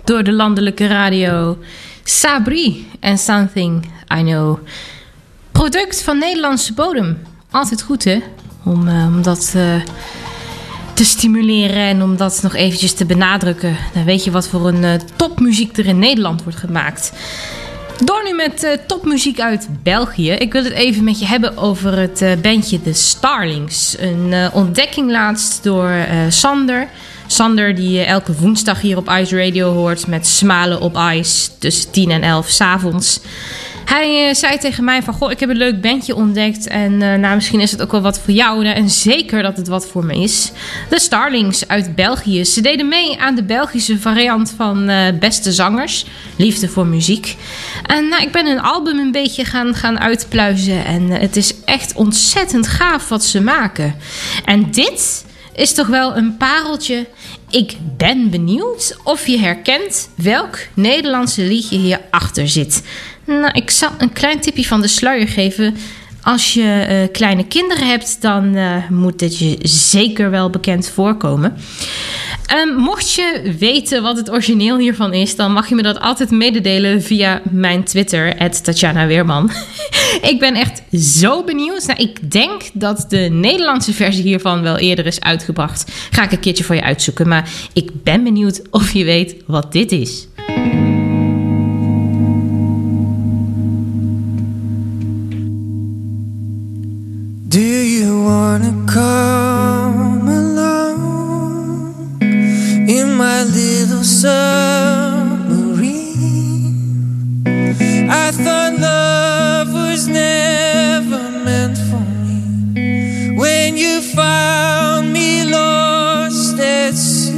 Door 0.04 0.24
de 0.24 0.32
landelijke 0.32 0.86
radio. 0.86 1.58
Sabri 2.04 2.88
en 3.00 3.18
Something 3.18 3.84
I 4.18 4.22
Know. 4.22 4.58
Product 5.52 6.02
van 6.02 6.18
Nederlandse 6.18 6.72
bodem. 6.72 7.18
Altijd 7.50 7.82
goed 7.82 8.04
hè? 8.04 8.22
Om, 8.64 8.88
eh, 8.88 9.06
om 9.06 9.22
dat 9.22 9.52
eh, 9.56 9.74
te 10.94 11.04
stimuleren 11.04 11.82
en 11.82 12.02
om 12.02 12.16
dat 12.16 12.40
nog 12.42 12.54
eventjes 12.54 12.92
te 12.92 13.04
benadrukken. 13.04 13.76
Dan 13.94 14.04
weet 14.04 14.24
je 14.24 14.30
wat 14.30 14.48
voor 14.48 14.68
een 14.68 14.84
eh, 14.84 14.92
topmuziek 15.16 15.76
er 15.76 15.86
in 15.86 15.98
Nederland 15.98 16.42
wordt 16.42 16.58
gemaakt. 16.58 17.12
Door 18.04 18.22
nu 18.24 18.34
met 18.34 18.78
topmuziek 18.86 19.40
uit 19.40 19.68
België. 19.82 20.30
Ik 20.30 20.52
wil 20.52 20.64
het 20.64 20.72
even 20.72 21.04
met 21.04 21.18
je 21.18 21.26
hebben 21.26 21.56
over 21.56 21.98
het 21.98 22.42
bandje 22.42 22.82
The 22.82 22.92
Starlings. 22.92 23.96
Een 23.98 24.50
ontdekking 24.52 25.10
laatst 25.10 25.62
door 25.62 25.90
Sander. 26.28 26.88
Sander 27.26 27.74
die 27.74 27.90
je 27.90 28.04
elke 28.04 28.34
woensdag 28.34 28.80
hier 28.80 28.96
op 28.96 29.10
Ice 29.10 29.44
Radio 29.44 29.72
hoort 29.72 30.06
met 30.06 30.26
Smalen 30.26 30.80
op 30.80 30.96
Ice 31.12 31.48
tussen 31.58 31.90
10 31.90 32.10
en 32.10 32.22
11 32.22 32.48
s'avonds. 32.48 33.20
Hij 33.84 34.28
eh, 34.28 34.34
zei 34.34 34.58
tegen 34.58 34.84
mij 34.84 35.02
van, 35.02 35.14
goh, 35.14 35.30
ik 35.30 35.40
heb 35.40 35.48
een 35.48 35.56
leuk 35.56 35.80
bandje 35.80 36.14
ontdekt 36.14 36.66
en 36.66 37.02
eh, 37.02 37.14
nou, 37.18 37.34
misschien 37.34 37.60
is 37.60 37.70
het 37.70 37.82
ook 37.82 37.90
wel 37.90 38.00
wat 38.00 38.20
voor 38.20 38.34
jou. 38.34 38.66
En 38.66 38.90
zeker 38.90 39.42
dat 39.42 39.56
het 39.56 39.68
wat 39.68 39.86
voor 39.86 40.04
me 40.04 40.22
is. 40.22 40.52
De 40.88 41.00
Starlings 41.00 41.68
uit 41.68 41.94
België. 41.94 42.44
Ze 42.44 42.60
deden 42.60 42.88
mee 42.88 43.20
aan 43.20 43.34
de 43.34 43.44
Belgische 43.44 43.98
variant 43.98 44.54
van 44.56 44.88
eh, 44.88 45.18
Beste 45.18 45.52
Zangers. 45.52 46.06
Liefde 46.36 46.68
voor 46.68 46.86
muziek. 46.86 47.36
En 47.86 48.08
nou, 48.08 48.22
ik 48.22 48.32
ben 48.32 48.46
hun 48.46 48.60
album 48.60 48.98
een 48.98 49.12
beetje 49.12 49.44
gaan, 49.44 49.74
gaan 49.74 50.00
uitpluizen 50.00 50.84
en 50.84 51.10
eh, 51.10 51.20
het 51.20 51.36
is 51.36 51.54
echt 51.64 51.94
ontzettend 51.94 52.66
gaaf 52.66 53.08
wat 53.08 53.24
ze 53.24 53.40
maken. 53.40 53.94
En 54.44 54.70
dit 54.70 55.24
is 55.54 55.74
toch 55.74 55.86
wel 55.86 56.16
een 56.16 56.36
pareltje. 56.36 57.06
Ik 57.50 57.76
ben 57.96 58.30
benieuwd 58.30 58.98
of 59.04 59.26
je 59.26 59.38
herkent 59.38 60.08
welk 60.14 60.58
Nederlandse 60.74 61.42
liedje 61.42 61.78
hierachter 61.78 62.48
zit. 62.48 62.82
Nou, 63.24 63.50
ik 63.52 63.70
zal 63.70 63.90
een 63.98 64.12
klein 64.12 64.40
tipje 64.40 64.64
van 64.66 64.80
de 64.80 64.88
sluier 64.88 65.28
geven. 65.28 65.76
Als 66.22 66.54
je 66.54 66.62
eh, 66.62 67.12
kleine 67.12 67.46
kinderen 67.46 67.86
hebt, 67.88 68.22
dan 68.22 68.54
eh, 68.54 68.88
moet 68.90 69.18
dit 69.18 69.38
je 69.38 69.58
zeker 69.62 70.30
wel 70.30 70.50
bekend 70.50 70.88
voorkomen. 70.88 71.56
Ehm, 72.46 72.74
mocht 72.74 73.12
je 73.12 73.54
weten 73.58 74.02
wat 74.02 74.16
het 74.16 74.30
origineel 74.30 74.78
hiervan 74.78 75.12
is, 75.12 75.36
dan 75.36 75.52
mag 75.52 75.68
je 75.68 75.74
me 75.74 75.82
dat 75.82 76.00
altijd 76.00 76.30
mededelen 76.30 77.02
via 77.02 77.42
mijn 77.50 77.84
Twitter, 77.84 78.50
Tatjana 78.62 79.06
Weerman. 79.06 79.50
ik 80.30 80.36
ben 80.38 80.54
echt 80.54 80.82
zo 80.92 81.44
benieuwd. 81.44 81.86
Nou, 81.86 82.00
ik 82.00 82.30
denk 82.30 82.62
dat 82.72 83.04
de 83.08 83.28
Nederlandse 83.32 83.92
versie 83.92 84.22
hiervan 84.22 84.62
wel 84.62 84.76
eerder 84.76 85.06
is 85.06 85.20
uitgebracht. 85.20 85.92
Ga 86.10 86.22
ik 86.22 86.32
een 86.32 86.40
keertje 86.40 86.64
voor 86.64 86.74
je 86.74 86.82
uitzoeken. 86.82 87.28
Maar 87.28 87.50
ik 87.72 87.90
ben 88.02 88.24
benieuwd 88.24 88.62
of 88.70 88.92
je 88.92 89.04
weet 89.04 89.36
wat 89.46 89.72
dit 89.72 89.92
is. 89.92 90.28
Do 97.48 97.60
you 97.60 98.22
wanna 98.22 98.74
come 98.86 99.35
submarine? 104.06 105.82
I 108.08 108.30
thought 108.30 108.78
love 108.78 109.72
was 109.72 110.06
never 110.06 111.30
meant 111.44 111.76
for 111.76 112.04
me. 112.24 113.34
When 113.36 113.76
you 113.76 114.00
found 114.00 115.12
me 115.12 115.42
lost 115.50 116.58
at 116.60 116.94
sea, 116.94 117.36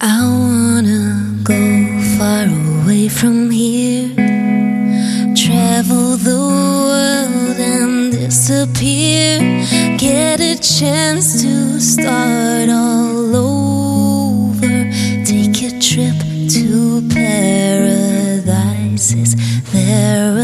I 0.00 0.20
wanna 0.22 1.40
go 1.44 1.62
far 2.18 2.44
away 2.44 3.08
from 3.08 3.50
here. 3.50 4.10
Travel 5.34 6.18
the 6.18 6.36
world 6.36 7.58
and 7.58 8.12
disappear. 8.12 9.40
Get 9.98 10.40
a 10.40 10.54
chance 10.54 11.42
to 11.42 11.80
start 11.80 12.68
all 12.68 13.34
over. 13.34 14.90
Take 15.24 15.60
a 15.64 15.76
trip 15.80 16.14
to 16.54 17.02
paradise. 17.12 19.12
Is 19.12 19.34
there 19.72 20.38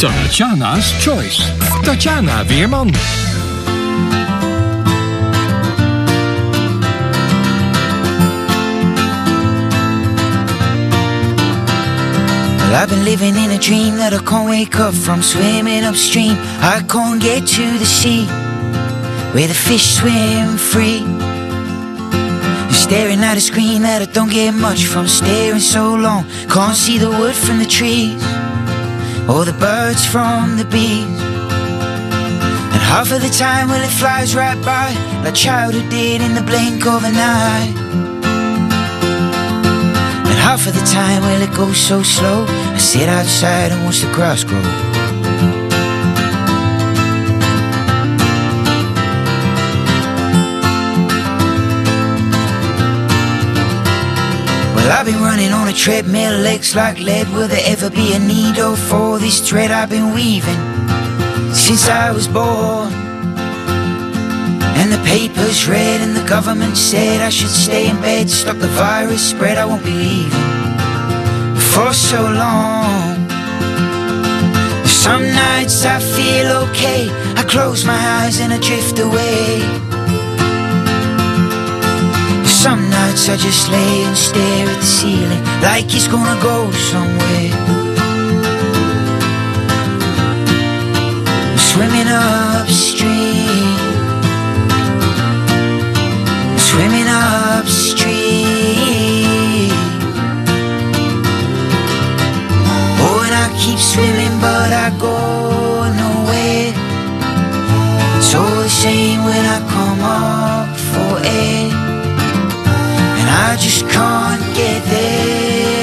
Tatjana's 0.00 0.92
Choice. 1.04 1.40
Tatjana 1.84 2.44
Weerman. 2.44 3.19
Well, 12.70 12.80
I've 12.80 12.88
been 12.88 13.04
living 13.04 13.34
in 13.34 13.50
a 13.50 13.58
dream 13.58 13.96
that 13.96 14.14
I 14.14 14.22
can't 14.22 14.48
wake 14.48 14.78
up 14.78 14.94
from, 14.94 15.24
swimming 15.24 15.82
upstream. 15.82 16.36
I 16.62 16.84
can't 16.88 17.20
get 17.20 17.44
to 17.44 17.78
the 17.78 17.84
sea 17.84 18.26
where 19.34 19.48
the 19.48 19.54
fish 19.54 19.96
swim 19.96 20.56
free. 20.56 21.02
I'm 21.02 22.70
staring 22.70 23.24
at 23.24 23.36
a 23.36 23.40
screen 23.40 23.82
that 23.82 24.02
I 24.02 24.04
don't 24.04 24.30
get 24.30 24.54
much 24.54 24.86
from, 24.86 25.08
staring 25.08 25.58
so 25.58 25.96
long, 25.96 26.28
can't 26.48 26.76
see 26.76 26.96
the 26.96 27.10
wood 27.10 27.34
from 27.34 27.58
the 27.58 27.66
trees 27.66 28.22
or 29.28 29.44
the 29.44 29.56
birds 29.58 30.06
from 30.06 30.56
the 30.56 30.64
bees. 30.64 31.20
And 32.70 32.82
half 32.86 33.10
of 33.10 33.20
the 33.20 33.30
time, 33.30 33.66
well, 33.66 33.82
it 33.82 33.90
flies 33.90 34.36
right 34.36 34.64
by 34.64 34.94
like 35.24 35.34
childhood 35.34 35.90
did 35.90 36.22
in 36.22 36.36
the 36.36 36.42
blink 36.42 36.86
of 36.86 37.02
an 37.02 37.16
eye. 37.16 38.19
Of 40.50 40.64
the 40.64 40.84
time, 40.84 41.22
well, 41.22 41.40
it 41.40 41.54
goes 41.54 41.78
so 41.78 42.02
slow. 42.02 42.44
I 42.48 42.76
sit 42.76 43.08
outside 43.08 43.70
and 43.70 43.84
watch 43.84 44.00
the 44.00 44.12
grass 44.12 44.42
grow. 44.42 44.60
Well, 54.74 54.90
I've 54.92 55.06
been 55.06 55.22
running 55.22 55.52
on 55.52 55.68
a 55.68 55.72
treadmill, 55.72 56.40
legs 56.40 56.74
like 56.74 56.98
lead. 56.98 57.28
Will 57.28 57.46
there 57.46 57.62
ever 57.64 57.88
be 57.88 58.12
a 58.14 58.18
needle 58.18 58.74
for 58.74 59.20
this 59.20 59.48
thread 59.48 59.70
I've 59.70 59.88
been 59.88 60.12
weaving 60.12 60.60
since 61.54 61.88
I 61.88 62.10
was 62.10 62.26
born? 62.26 62.99
Papers 65.10 65.66
read, 65.68 66.00
and 66.00 66.14
the 66.14 66.24
government 66.28 66.76
said 66.76 67.20
I 67.20 67.30
should 67.30 67.50
stay 67.50 67.88
in 67.90 67.96
bed, 68.00 68.30
stop 68.30 68.58
the 68.58 68.68
virus 68.68 69.30
spread. 69.30 69.58
I 69.58 69.64
won't 69.66 69.84
be 69.84 69.90
leaving 69.90 70.50
for 71.72 71.92
so 71.92 72.20
long. 72.22 73.16
Some 74.86 75.24
nights 75.44 75.84
I 75.84 75.98
feel 75.98 76.48
okay. 76.64 77.02
I 77.40 77.42
close 77.42 77.84
my 77.84 78.00
eyes 78.20 78.38
and 78.38 78.52
I 78.52 78.58
drift 78.68 79.00
away. 79.00 79.60
Some 82.64 82.82
nights 82.88 83.28
I 83.28 83.36
just 83.36 83.68
lay 83.68 84.04
and 84.08 84.16
stare 84.16 84.68
at 84.68 84.76
the 84.76 84.90
ceiling 84.98 85.42
like 85.66 85.86
it's 85.96 86.06
gonna 86.06 86.38
go 86.40 86.70
somewhere. 86.92 87.50
I'm 91.50 91.58
swimming 91.70 92.08
upstream, 92.08 93.19
keep 103.60 103.78
swimming, 103.78 104.36
but 104.40 104.72
I 104.72 104.88
go 104.98 105.16
nowhere. 106.02 106.72
It's 108.16 108.34
all 108.34 108.56
the 108.62 108.68
same 108.68 109.22
when 109.24 109.44
I 109.56 109.58
come 109.74 110.00
up 110.00 110.68
for 110.90 111.12
air, 111.24 111.68
and 113.20 113.28
I 113.46 113.56
just 113.60 113.82
can't 113.88 114.42
get 114.56 114.82
there. 114.84 115.79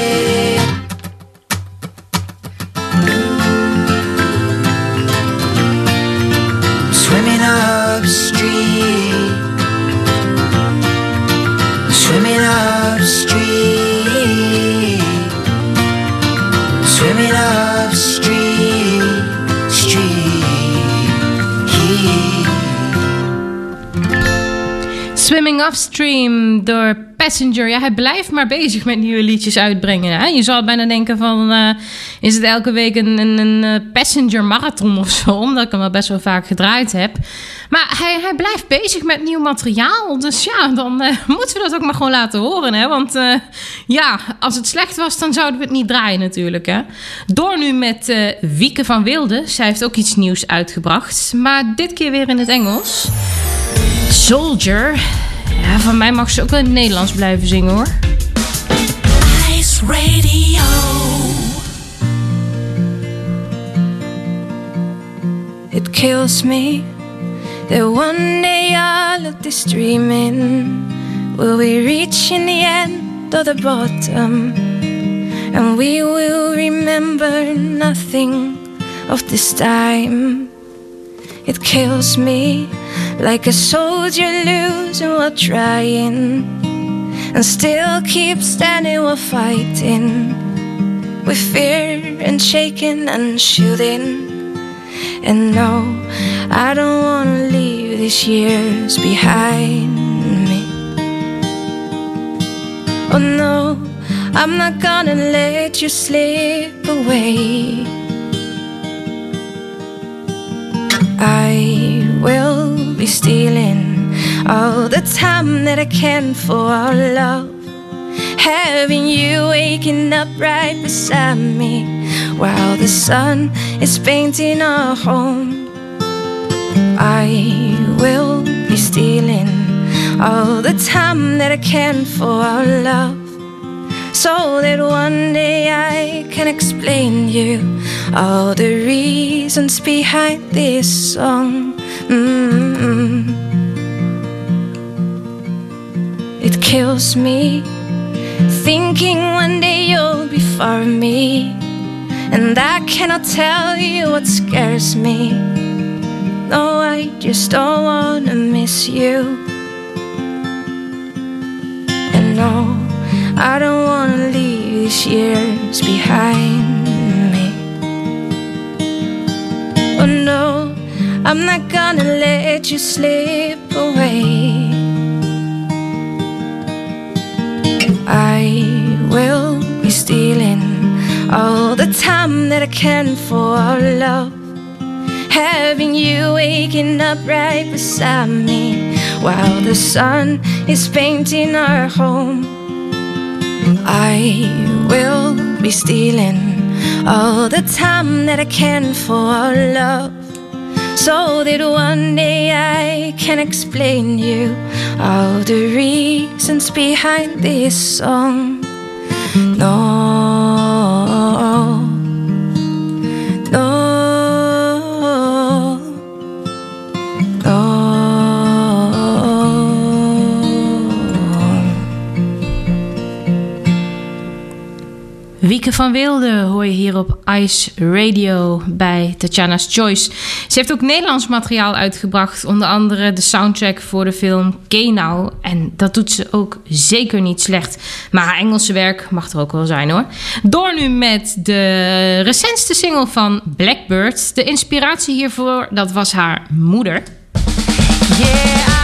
Upstream 25.60 26.64
door 26.64 26.96
Passenger. 27.16 27.68
Ja, 27.68 27.78
hij 27.78 27.90
blijft 27.90 28.30
maar 28.30 28.46
bezig 28.46 28.84
met 28.84 28.98
nieuwe 28.98 29.22
liedjes 29.22 29.58
uitbrengen. 29.58 30.18
Hè? 30.18 30.26
Je 30.26 30.42
zou 30.42 30.64
bijna 30.64 30.86
denken 30.86 31.18
van... 31.18 31.50
eh, 31.50 31.70
is 32.20 32.34
het 32.34 32.44
elke 32.44 32.72
week 32.72 32.96
een, 32.96 33.18
een, 33.18 33.38
een 33.38 33.64
eh, 33.64 33.92
Passenger 33.92 34.44
marathon 34.44 34.98
of 34.98 35.08
zo? 35.08 35.30
Omdat 35.30 35.64
ik 35.64 35.70
hem 35.70 35.80
wel 35.80 35.90
best 35.90 36.08
wel 36.08 36.20
vaak 36.20 36.46
gedraaid 36.46 36.92
heb. 36.92 37.16
Maar 37.70 37.94
hij, 37.98 38.18
hij 38.20 38.34
blijft 38.34 38.68
bezig 38.68 39.02
met 39.02 39.22
nieuw 39.22 39.40
materiaal. 39.40 40.18
Dus 40.18 40.44
ja, 40.44 40.68
dan 40.68 41.00
eh, 41.00 41.16
moeten 41.36 41.54
we 41.54 41.68
dat 41.68 41.74
ook 41.74 41.84
maar 41.84 41.94
gewoon 41.94 42.10
laten 42.10 42.40
horen. 42.40 42.74
Hè? 42.74 42.88
Want 42.88 43.12
ja, 43.86 44.20
als 44.40 44.54
het 44.54 44.66
slecht 44.66 44.96
was, 44.96 45.18
dan 45.18 45.32
zouden 45.32 45.58
we 45.58 45.64
het 45.64 45.74
niet 45.74 45.88
draaien 45.88 46.20
natuurlijk. 46.20 46.66
Hè? 46.66 46.80
Door 47.26 47.58
nu 47.58 47.72
met 47.72 48.14
Wieke 48.40 48.84
van 48.84 49.02
Wilde. 49.02 49.42
Zij 49.46 49.66
heeft 49.66 49.84
ook 49.84 49.96
iets 49.96 50.16
nieuws 50.16 50.46
uitgebracht. 50.46 51.32
Maar 51.36 51.72
dit 51.76 51.92
keer 51.92 52.10
weer 52.10 52.28
in 52.28 52.38
het 52.38 52.48
Engels. 52.48 53.08
Soldier. 54.10 55.00
Ja, 55.62 55.78
van 55.78 55.96
mij 55.96 56.12
mag 56.12 56.30
ze 56.30 56.42
ook 56.42 56.50
wel 56.50 56.58
in 56.58 56.64
het 56.64 56.74
Nederlands 56.74 57.12
blijven 57.12 57.48
zingen 57.48 57.74
hoor. 57.74 57.86
Ice 59.58 59.86
Radio. 59.86 60.62
It 65.70 65.90
kills 65.90 66.42
me 66.42 66.82
that 67.68 67.82
one 67.82 68.40
day 68.40 68.74
all 68.74 69.26
of 69.26 69.34
this 69.40 69.64
dreaming 69.64 70.68
will 71.36 71.56
we 71.56 71.82
reach 71.84 72.30
in 72.30 72.46
the 72.46 72.64
end 72.64 73.34
of 73.34 73.44
the 73.44 73.54
bottom 73.62 74.52
and 75.54 75.76
we 75.76 76.02
will 76.02 76.54
remember 76.54 77.54
nothing 77.54 78.56
of 79.10 79.22
this 79.28 79.52
time. 79.52 80.47
It 81.48 81.62
kills 81.64 82.18
me 82.18 82.68
like 83.18 83.46
a 83.46 83.54
soldier 83.54 84.30
losing 84.44 85.08
while 85.08 85.34
trying 85.34 86.44
and 87.34 87.42
still 87.42 88.02
keep 88.02 88.42
standing 88.42 89.02
while 89.02 89.16
fighting 89.16 90.04
with 91.24 91.38
fear 91.38 92.18
and 92.20 92.40
shaking 92.40 93.08
and 93.08 93.40
shooting. 93.40 94.04
And 95.24 95.54
no, 95.54 95.72
I 96.50 96.74
don't 96.74 97.02
wanna 97.02 97.48
leave 97.48 97.96
these 97.96 98.28
years 98.28 98.98
behind 98.98 99.94
me. 100.50 100.62
Oh 103.10 103.18
no, 103.18 103.78
I'm 104.34 104.58
not 104.58 104.80
gonna 104.80 105.14
let 105.14 105.80
you 105.80 105.88
slip 105.88 106.86
away. 106.86 107.97
I 111.20 112.18
will 112.22 112.94
be 112.94 113.06
stealing 113.06 114.14
all 114.48 114.88
the 114.88 115.00
time 115.16 115.64
that 115.64 115.78
I 115.78 115.84
can 115.84 116.32
for 116.32 116.54
our 116.54 116.94
love. 116.94 117.50
Having 118.38 119.08
you 119.08 119.48
waking 119.48 120.12
up 120.12 120.28
right 120.38 120.80
beside 120.80 121.34
me 121.34 122.08
while 122.36 122.76
the 122.76 122.86
sun 122.86 123.50
is 123.82 123.98
painting 123.98 124.62
our 124.62 124.94
home. 124.94 125.68
I 126.98 127.96
will 127.98 128.44
be 128.44 128.76
stealing 128.76 129.48
all 130.20 130.62
the 130.62 130.74
time 130.74 131.38
that 131.38 131.50
I 131.50 131.58
can 131.58 132.04
for 132.04 132.42
our 132.42 132.64
love. 132.64 133.18
So 134.14 134.60
that 134.60 134.80
one 134.80 135.32
day 135.32 135.68
I 135.70 136.28
can 136.30 136.46
explain 136.48 137.28
you 137.28 137.80
all 138.14 138.54
the 138.54 138.86
reasons 138.86 139.80
behind 139.80 140.50
this 140.50 141.14
song. 141.14 141.74
mm 142.08 143.36
It 146.40 146.62
kills 146.62 147.16
me 147.16 147.62
thinking 148.64 149.18
one 149.18 149.60
day 149.60 149.86
you'll 149.90 150.28
be 150.28 150.40
for 150.56 150.84
me, 150.84 151.52
and 152.32 152.58
I 152.58 152.80
cannot 152.86 153.24
tell 153.24 153.76
you 153.76 154.10
what 154.10 154.26
scares 154.26 154.96
me. 154.96 155.32
No, 156.48 156.80
I 156.80 157.10
just 157.18 157.50
don't 157.50 157.84
wanna 157.84 158.34
miss 158.34 158.88
you. 158.88 159.16
And 162.16 162.36
no, 162.36 162.54
I 163.36 163.58
don't 163.58 163.84
wanna 163.84 164.28
leave 164.28 164.58
these 164.88 165.06
years 165.06 165.82
behind 165.82 166.67
I'm 171.28 171.44
not 171.44 171.68
gonna 171.68 172.04
let 172.04 172.70
you 172.70 172.78
slip 172.78 173.58
away. 173.72 174.72
I 178.06 178.96
will 179.10 179.60
be 179.82 179.90
stealing 179.90 180.62
all 181.30 181.76
the 181.76 181.92
time 181.92 182.48
that 182.48 182.62
I 182.62 182.66
can 182.66 183.14
for 183.14 183.58
our 183.58 183.78
love. 183.78 184.32
Having 185.28 185.96
you 185.96 186.32
waking 186.32 186.98
up 187.02 187.18
right 187.26 187.70
beside 187.70 188.30
me 188.30 188.96
while 189.20 189.60
the 189.60 189.74
sun 189.74 190.40
is 190.66 190.88
painting 190.88 191.54
our 191.54 191.88
home. 191.88 192.46
I 193.84 194.48
will 194.88 195.36
be 195.60 195.70
stealing 195.70 196.40
all 197.06 197.50
the 197.50 197.60
time 197.76 198.24
that 198.24 198.40
I 198.40 198.46
can 198.46 198.94
for 198.94 199.26
our 199.42 199.54
love. 199.74 200.27
So 201.04 201.44
that 201.44 201.60
one 201.60 202.16
day 202.16 202.50
I 202.50 203.14
can 203.16 203.38
explain 203.38 204.18
you 204.18 204.50
all 204.98 205.38
the 205.44 205.72
reasons 205.76 206.70
behind 206.72 207.40
this 207.40 207.76
song. 207.98 208.60
No, 209.36 209.87
van 225.78 225.92
Wilde 225.92 226.40
hoor 226.40 226.64
je 226.64 226.70
hier 226.70 226.98
op 226.98 227.18
Ice 227.24 227.70
Radio 227.76 228.62
bij 228.66 229.14
Tatjana's 229.18 229.66
Choice. 229.70 230.10
Ze 230.48 230.58
heeft 230.58 230.72
ook 230.72 230.80
Nederlands 230.80 231.28
materiaal 231.28 231.74
uitgebracht. 231.74 232.44
Onder 232.44 232.68
andere 232.68 233.12
de 233.12 233.20
soundtrack 233.20 233.80
voor 233.80 234.04
de 234.04 234.12
film 234.12 234.58
Kenau. 234.68 235.30
En 235.40 235.72
dat 235.76 235.94
doet 235.94 236.10
ze 236.10 236.26
ook 236.30 236.60
zeker 236.68 237.20
niet 237.20 237.40
slecht. 237.40 237.78
Maar 238.10 238.24
haar 238.24 238.38
Engelse 238.38 238.72
werk 238.72 239.10
mag 239.10 239.32
er 239.32 239.40
ook 239.40 239.52
wel 239.52 239.66
zijn 239.66 239.90
hoor. 239.90 240.04
Door 240.42 240.74
nu 240.74 240.88
met 240.88 241.36
de 241.38 242.20
recentste 242.20 242.74
single 242.74 243.06
van 243.06 243.40
Blackbird. 243.56 244.34
De 244.34 244.44
inspiratie 244.44 245.14
hiervoor, 245.14 245.68
dat 245.70 245.92
was 245.92 246.12
haar 246.12 246.46
moeder. 246.50 247.02
Yeah, 248.18 248.77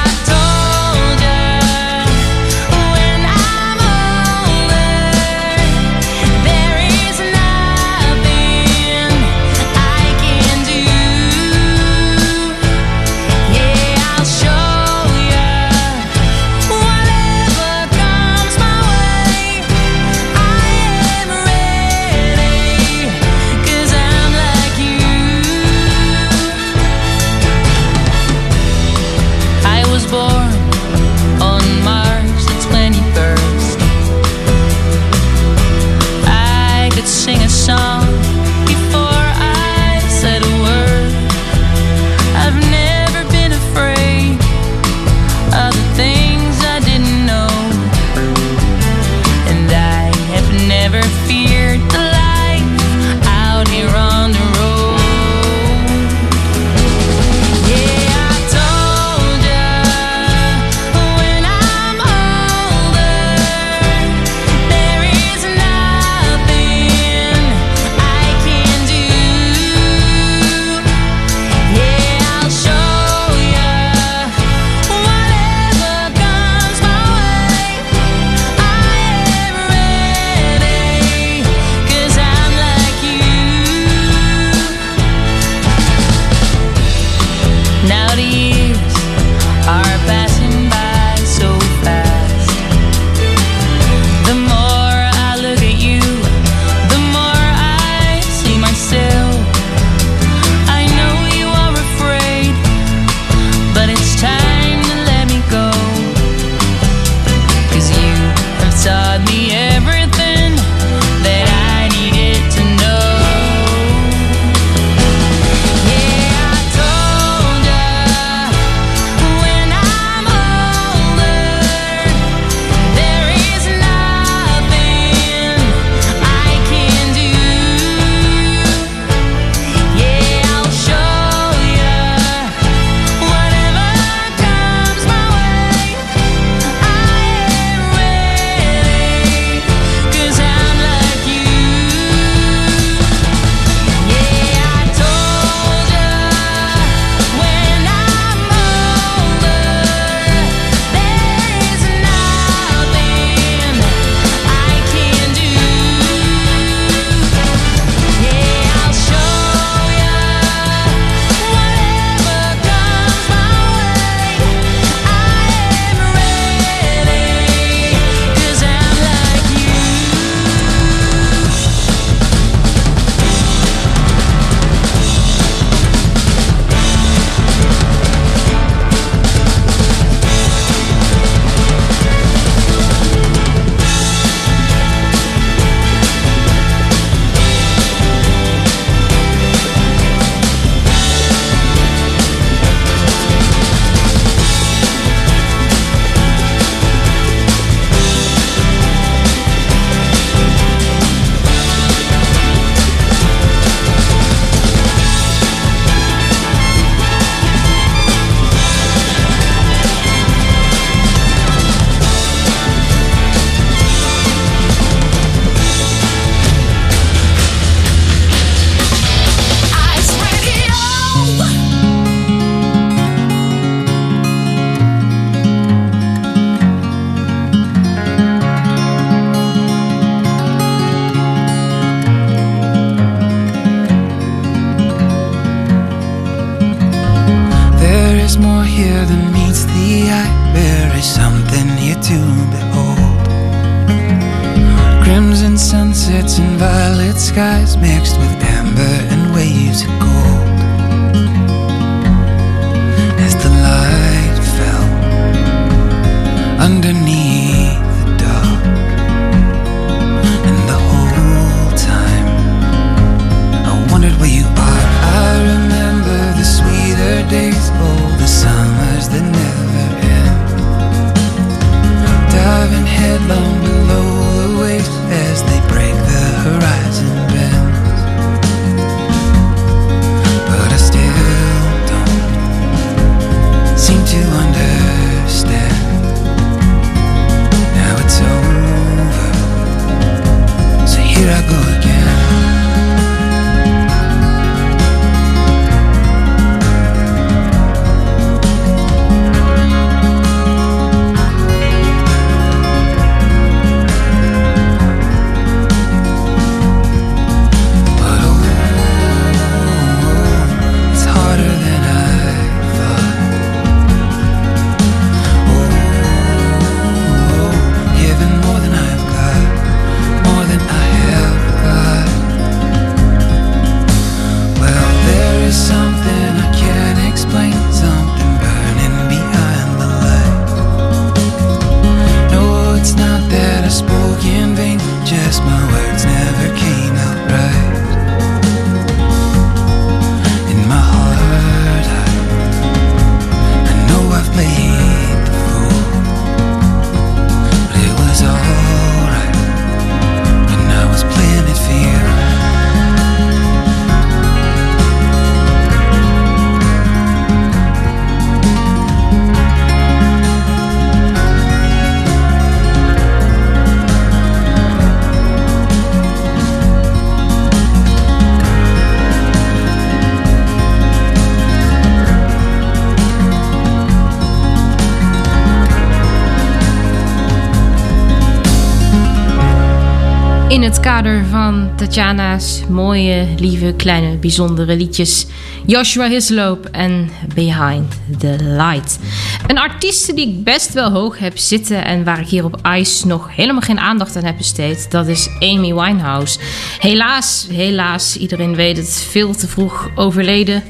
het 380.65 380.81
kader 380.81 381.25
van 381.31 381.71
Tatjana's 381.77 382.63
mooie, 382.69 383.27
lieve, 383.39 383.75
kleine, 383.77 384.17
bijzondere 384.17 384.77
liedjes. 384.77 385.27
Joshua 385.67 386.09
Hislop 386.09 386.67
en 386.67 387.11
Behind 387.35 387.93
the 388.19 388.37
Light. 388.41 388.99
Een 389.47 389.59
artiest 389.59 390.17
die 390.17 390.29
ik 390.29 390.45
best 390.45 390.73
wel 390.73 390.91
hoog 390.91 391.19
heb 391.19 391.39
zitten 391.39 391.85
en 391.85 392.05
waar 392.05 392.21
ik 392.21 392.27
hier 392.27 392.45
op 392.45 392.59
Ice 392.77 393.07
nog 393.07 393.37
helemaal 393.37 393.61
geen 393.61 393.79
aandacht 393.79 394.17
aan 394.17 394.25
heb 394.25 394.37
besteed, 394.37 394.91
dat 394.91 395.07
is 395.07 395.29
Amy 395.41 395.75
Winehouse. 395.75 396.39
Helaas, 396.79 397.47
helaas, 397.51 398.17
iedereen 398.17 398.55
weet 398.55 398.77
het, 398.77 399.07
veel 399.11 399.35
te 399.35 399.49
vroeg 399.49 399.91
overleden. 399.95 400.63